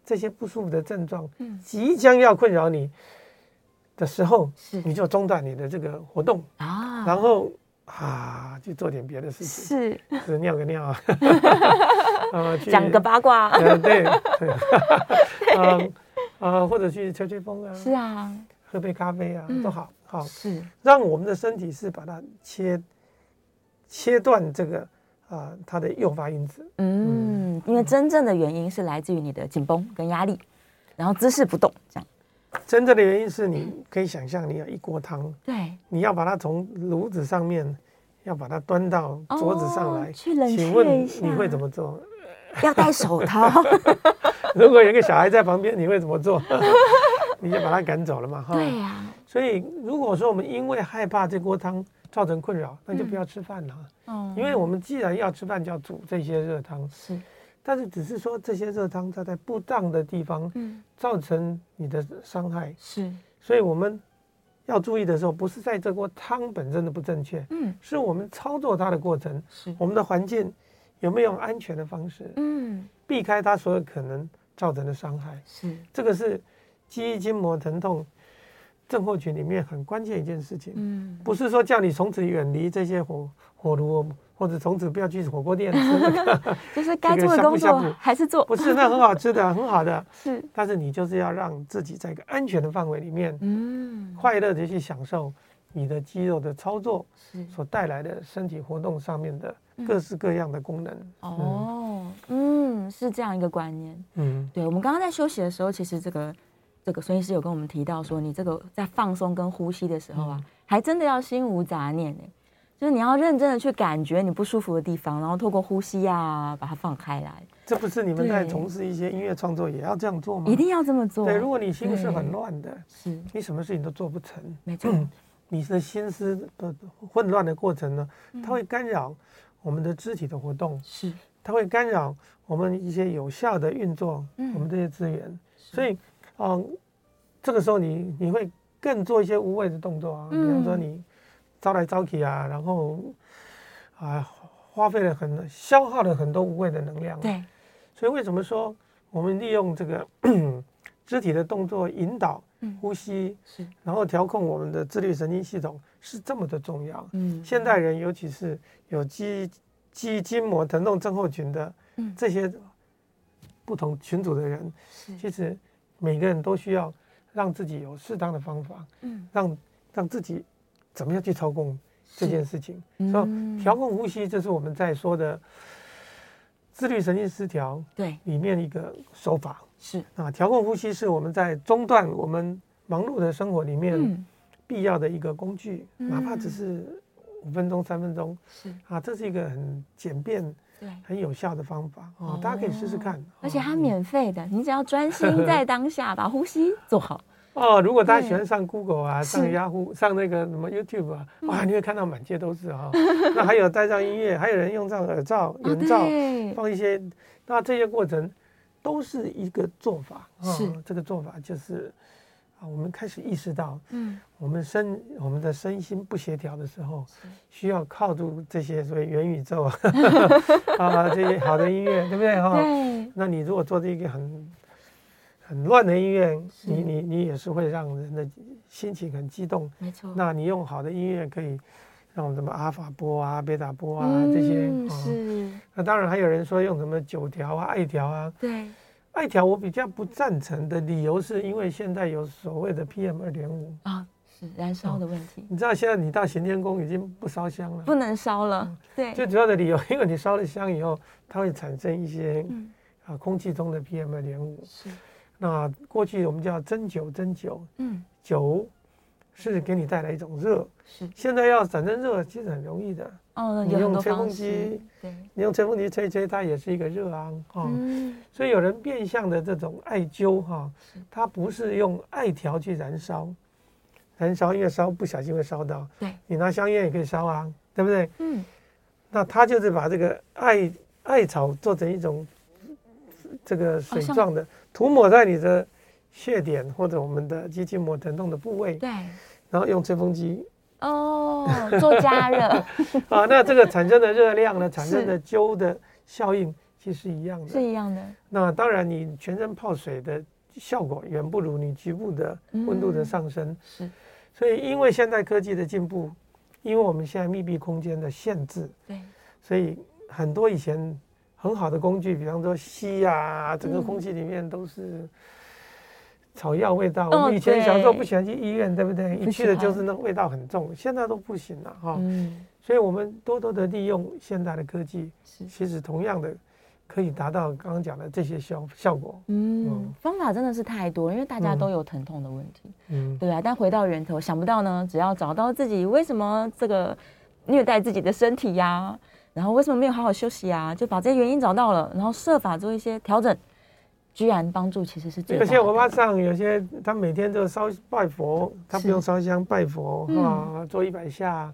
[0.06, 1.30] 这些不舒服的症状
[1.64, 2.90] 即将要困扰你
[3.98, 4.50] 的时候，
[4.86, 7.52] 你就中断你的这个活动啊，然后
[7.84, 11.02] 啊，去做点别的事情，是，是尿个尿啊，
[12.32, 14.04] 呃， 讲个八卦，呃、对，
[14.40, 14.50] 对，
[16.40, 18.32] 啊啊，或者去吹吹风啊，是啊，
[18.72, 22.82] 喝杯咖啡啊，嗯、都好，好，是让我们的身体是把它切
[23.88, 24.88] 切断这个
[25.30, 30.40] 啊它的诱发因子，嗯，嗯，因为真正的原因是来自于你的紧绷跟压力，
[30.96, 32.08] 然后姿势不动，这样。
[32.66, 37.78] 真正的原因是你可以想象，你有一锅汤，对，你要把它从炉子上面，
[38.24, 40.64] 要把它端到桌子上来，哦、去冷却一下。
[40.64, 42.02] 请问你会怎么做？
[42.64, 43.50] 要戴手套。
[44.56, 46.42] 如果有个小孩在旁边，你会怎么做？
[47.40, 48.54] 你就把他赶走了嘛，哈。
[48.56, 49.04] 对呀。
[49.26, 53.76] 所以如果说我们因为害怕这锅汤造成困扰，那就不要吃饭了。
[54.08, 54.34] 嗯。
[54.38, 56.90] 因为我们既然要吃饭，就要煮这些热汤。
[56.90, 57.20] 是。
[57.62, 64.00] 但是只是说这些热汤它在不当的地方，嗯，造成你的伤害是，所以我们
[64.68, 70.50] 要注意的时候，不是在这锅汤本身的不正确，嗯，是我们操作它的过程，是我们的环境
[71.00, 76.42] 有没有用安全的方式，嗯，避开它所有可能造成的伤害，是这个是
[76.88, 78.06] 肌筋膜疼痛
[78.88, 84.06] 症候群里面很关键一件事情，嗯，不是说叫你从此远离这些火火炉。
[84.40, 86.00] 或者从此不要去火锅店吃，
[86.76, 90.46] 就是该做的工作还是做，不是那很好吃的，很好的，是。
[90.54, 95.34] 但是你就是要让自己在一个安全的范围里面，嗯，快乐的去享受
[95.78, 97.06] 你的肌肉的操作
[97.48, 99.56] 所带来的身体活动上面的
[99.86, 100.98] 各式各样的功能。
[101.20, 104.04] 哦，嗯，是这样一个观念。
[104.16, 104.66] 嗯，对。
[104.66, 106.36] 我们刚刚在休息的时候，其实这个
[106.84, 112.24] 这个孙医师有跟我们提到说，你这个在放松跟呼吸的时候啊，还真的要心无杂念呢。
[112.80, 117.44] 就是你要认真的去感觉你不舒服的地方，然后透过呼吸呀、啊，把它放开来。
[117.66, 120.46] 这不是你们在从事一些音乐创作也要这样做吗？
[120.48, 121.26] 一定要这么做。
[121.26, 124.44] 对，如果你心是很乱的，是，你什么事情都做不成。
[124.64, 125.10] 没错、嗯，
[125.50, 126.74] 你的心思的
[127.12, 128.10] 混乱的过程呢，
[128.44, 129.16] 它会干扰
[129.62, 131.12] 我们的肢体的活动，是，
[131.44, 135.22] 它会干扰我们一些有效的运作，我们这些资源。
[135.26, 135.98] 嗯、所以，
[136.38, 136.78] 嗯，
[137.42, 141.04] 这个时候你你会更做一些无谓的动作啊，比方说你。
[141.60, 143.04] 招来招去啊，然后
[143.98, 144.30] 啊，
[144.72, 147.20] 花费了很消耗了很多无谓的能量。
[147.20, 147.44] 对，
[147.96, 148.74] 所以为什么说
[149.10, 150.08] 我们利用这个
[151.04, 152.42] 肢体的动作引导
[152.82, 157.08] 呼吸，是，然后调控我们的自律神经系统是这么的重要。
[157.14, 159.50] 嗯，现代人尤其是有肌
[159.92, 161.74] 肌筋膜疼痛症候群的
[162.16, 162.52] 这些
[163.66, 164.72] 不同群组的人，
[165.20, 165.58] 其实
[166.00, 166.94] 每个人都需要
[167.34, 169.58] 让自己有适当的方法，嗯，让
[169.94, 170.44] 让自己。
[170.94, 171.78] 怎么样去操控
[172.16, 172.82] 这件事情？
[173.12, 173.24] 说
[173.62, 175.40] 调控呼吸，这是我们在说的
[176.74, 178.18] 自律神经失调对。
[178.24, 180.32] 里面一个手法是啊。
[180.32, 184.26] 调控呼吸是我们在中断我们忙碌的生活里面
[184.66, 186.86] 必要的一个工具，哪怕只是
[187.44, 190.44] 五分钟、三分钟是啊，这是一个很简便、
[190.80, 193.24] 对很有效的方法啊，大家可以试试看。
[193.42, 197.22] 而且它免费的， 你只要专心在当下，把呼吸做好。
[197.54, 202.92] 哦，如果大家喜欢上 Google 啊，上 Yahoo，上那个什么 YouTube 啊，哇，你会看到满街都是啊。
[203.36, 206.06] 那还有戴上音乐，还有人用上耳罩、眼罩，
[206.56, 207.02] 放一些，
[207.48, 208.30] 那这些过程
[208.88, 210.30] 都是一个做法。
[210.42, 211.92] 是这个做法就是
[212.60, 217.06] 啊，我们开始意识到，嗯，我们身我们的身心不协调的时候，
[217.50, 219.64] 需要靠住这些所谓元宇宙
[220.80, 222.56] 啊，这些好的音乐，对不对哈？
[222.56, 223.12] 对。
[223.14, 224.52] 那你如果做这个很。
[225.50, 228.28] 很乱的音乐，你你你也是会让人的
[228.68, 229.72] 心情很激动。
[229.80, 231.58] 没错，那你用好的音乐可以
[232.18, 234.90] 让什么阿法波啊、贝塔波啊这些。
[234.90, 235.48] 是。
[235.76, 238.34] 那当然还有人说用什么九条啊、艾条啊。
[238.40, 238.68] 对。
[239.12, 245.46] 艾条我比较不赞成的理由是因为现在有所谓的 PM 二点五啊，是燃烧的问题。
[245.48, 248.76] 你知道现在你到行天宫已经不烧香了，不能烧了。
[248.96, 249.14] 对。
[249.14, 251.00] 最主要的理由，因为你烧了香以后，
[251.30, 252.44] 它会产生一些
[253.06, 254.60] 啊空气中的 PM 二点五。
[254.66, 254.90] 是。
[255.38, 258.66] 那过去我们叫针灸，针灸，嗯，灸
[259.38, 261.08] 是给你带来一种热，是。
[261.16, 263.10] 现在要产生热，其实很容易的。
[263.36, 267.66] 哦，你用吹风机，对，你用吹风机吹吹，它也是一个热啊，哈。
[267.68, 268.18] 嗯。
[268.32, 270.70] 所以有人变相的这种艾灸哈，
[271.12, 273.30] 它不是用艾条去燃烧，
[274.18, 275.88] 燃烧因为烧不小心会烧到。
[276.00, 276.12] 对。
[276.26, 278.10] 你拿香烟也可以烧啊，对不对？
[278.18, 278.44] 嗯。
[279.12, 280.72] 那他就是把这个艾
[281.04, 282.26] 艾草做成一种
[283.46, 284.46] 这个水状的。
[284.74, 285.66] 涂抹在你的
[286.18, 288.90] 穴点或者我们的肌筋膜疼痛的部位，对，
[289.52, 290.44] 然后用吹风机
[290.80, 291.48] 哦
[291.80, 292.48] 做加热
[293.08, 298.02] 啊，那这个产生的热量呢， 产生的灸的效应其实是一样的，是一样的。
[298.30, 300.20] 那当然，你全身泡水的
[300.56, 303.90] 效果远不如你局部的温度的上升，嗯、是。
[304.34, 306.12] 所以因为现代科技的进步，
[306.64, 309.00] 因为我们现在密闭空间的限制，对，
[309.40, 309.78] 所以
[310.10, 311.00] 很多以前。
[311.40, 315.08] 很好的工具，比方说吸呀，整个空气里面都是
[316.38, 317.10] 草药味道。
[317.10, 319.18] 我们以前小时候不喜欢去医院，对不对？
[319.18, 322.00] 一去的就是那个味道很重，现在都不行了哈。
[322.62, 326.34] 所以我们多多的利用现代的科技，其实同样的
[326.86, 329.20] 可以达到刚刚讲的这些效效果。
[329.28, 332.70] 嗯，方法真的是太多，因为大家都有疼痛的问题。
[332.90, 333.42] 嗯，对啊。
[333.44, 336.98] 但回到源头，想不到呢，只要找到自己为什么这个
[337.46, 338.98] 虐待自己的身体呀？
[339.34, 340.74] 然后为什么没有好好休息啊？
[340.74, 343.38] 就把这些原因找到了，然后设法做一些调整，
[344.18, 345.46] 居然帮助其实是最大的。
[345.46, 351.54] 有些我妈上，有些他每天就烧拜佛，他不用烧香拜佛啊，嗯、做一百下，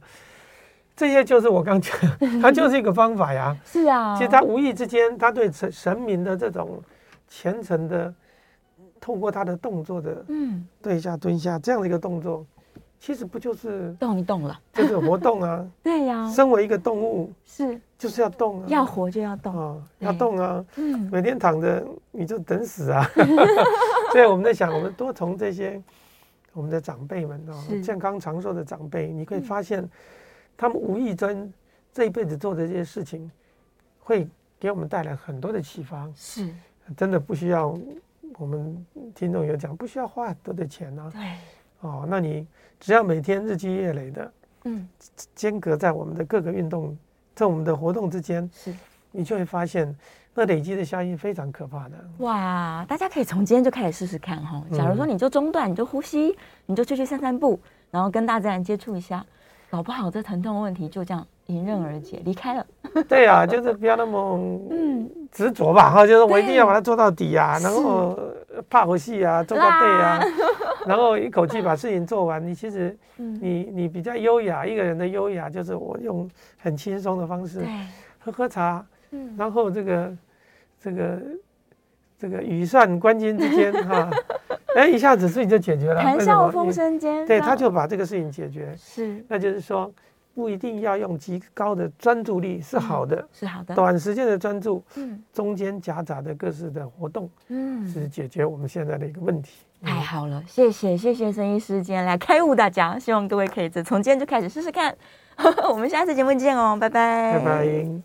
[0.96, 1.94] 这些就是我刚讲，
[2.42, 3.54] 他就是一个方法呀。
[3.66, 6.82] 是啊，其实他无意之间，他对神神明的这种
[7.28, 8.14] 虔诚的，
[9.02, 12.46] 透过他的动作的，嗯，蹲下蹲下这样的一个动作。
[13.04, 15.68] 其实不就是动一动了，就是活动啊。
[15.84, 20.66] 对呀，身为一个动物，是就是要动啊，要活就要动啊，要动啊。
[20.78, 23.06] 嗯，每天躺着你就等死啊。
[24.14, 25.84] 所以我们在想，我们多从这些
[26.54, 29.86] 我们的长辈们哦，健康长寿的长辈，你可以发现，
[30.56, 31.52] 他们无意中
[31.92, 33.30] 这一辈子做的这些事情，
[34.00, 34.26] 会
[34.58, 36.10] 给我们带来很多的启发。
[36.16, 36.50] 是，
[36.96, 37.78] 真的不需要
[38.38, 41.10] 我们听众有讲，不需要花很多的钱啊。
[41.12, 41.22] 对。
[41.84, 42.48] 哦，那你
[42.80, 44.88] 只要每天日积月累的，嗯，
[45.36, 46.98] 间隔在我们的各个运动，
[47.36, 48.74] 在我们的活动之间，是，
[49.12, 49.94] 你就会发现
[50.34, 51.96] 那累积的效应非常可怕的。
[52.20, 54.64] 哇，大家可以从今天就开始试试看哈。
[54.72, 57.60] 假如说你就中断，你就呼吸，你就出去散散步，
[57.92, 59.26] 然后跟大自然接触一下，
[59.70, 62.66] 搞不好这疼痛问题就这样迎刃而解，离开了。
[63.08, 64.40] 对呀、啊，就是不要那么
[64.70, 65.10] 嗯。
[65.32, 68.16] 执着吧哈，就是我一定要把它做到底啊，然后
[68.70, 70.22] 怕游戏啊，做到对啊。
[70.86, 76.30] 然后一口气把事情做完，你其实你你比较优雅，一个人的优雅就是我用
[76.62, 77.66] 很轻松的方式
[78.20, 78.86] 喝喝茶，
[79.36, 80.14] 然后这个
[80.80, 81.22] 这个
[82.20, 84.08] 这个羽扇纶巾之间哈，
[84.78, 89.92] 哎一下子事情就解决了，谈笑风生间，对，他就把这个事情解决，是，那就是说。
[90.34, 93.76] 不一定要用极高的专注力是好的，是好的。
[93.76, 99.60] 短时间的专注，嗯，中间夹杂的各式的活动，嗯，是解决我们现在的一个问题。
[99.82, 104.96] 太好了，谢谢谢谢生医师今天来开悟大家，希望各位可以从今天就开始试试看。
[105.70, 108.04] 我们下次节目见哦，拜拜，拜拜。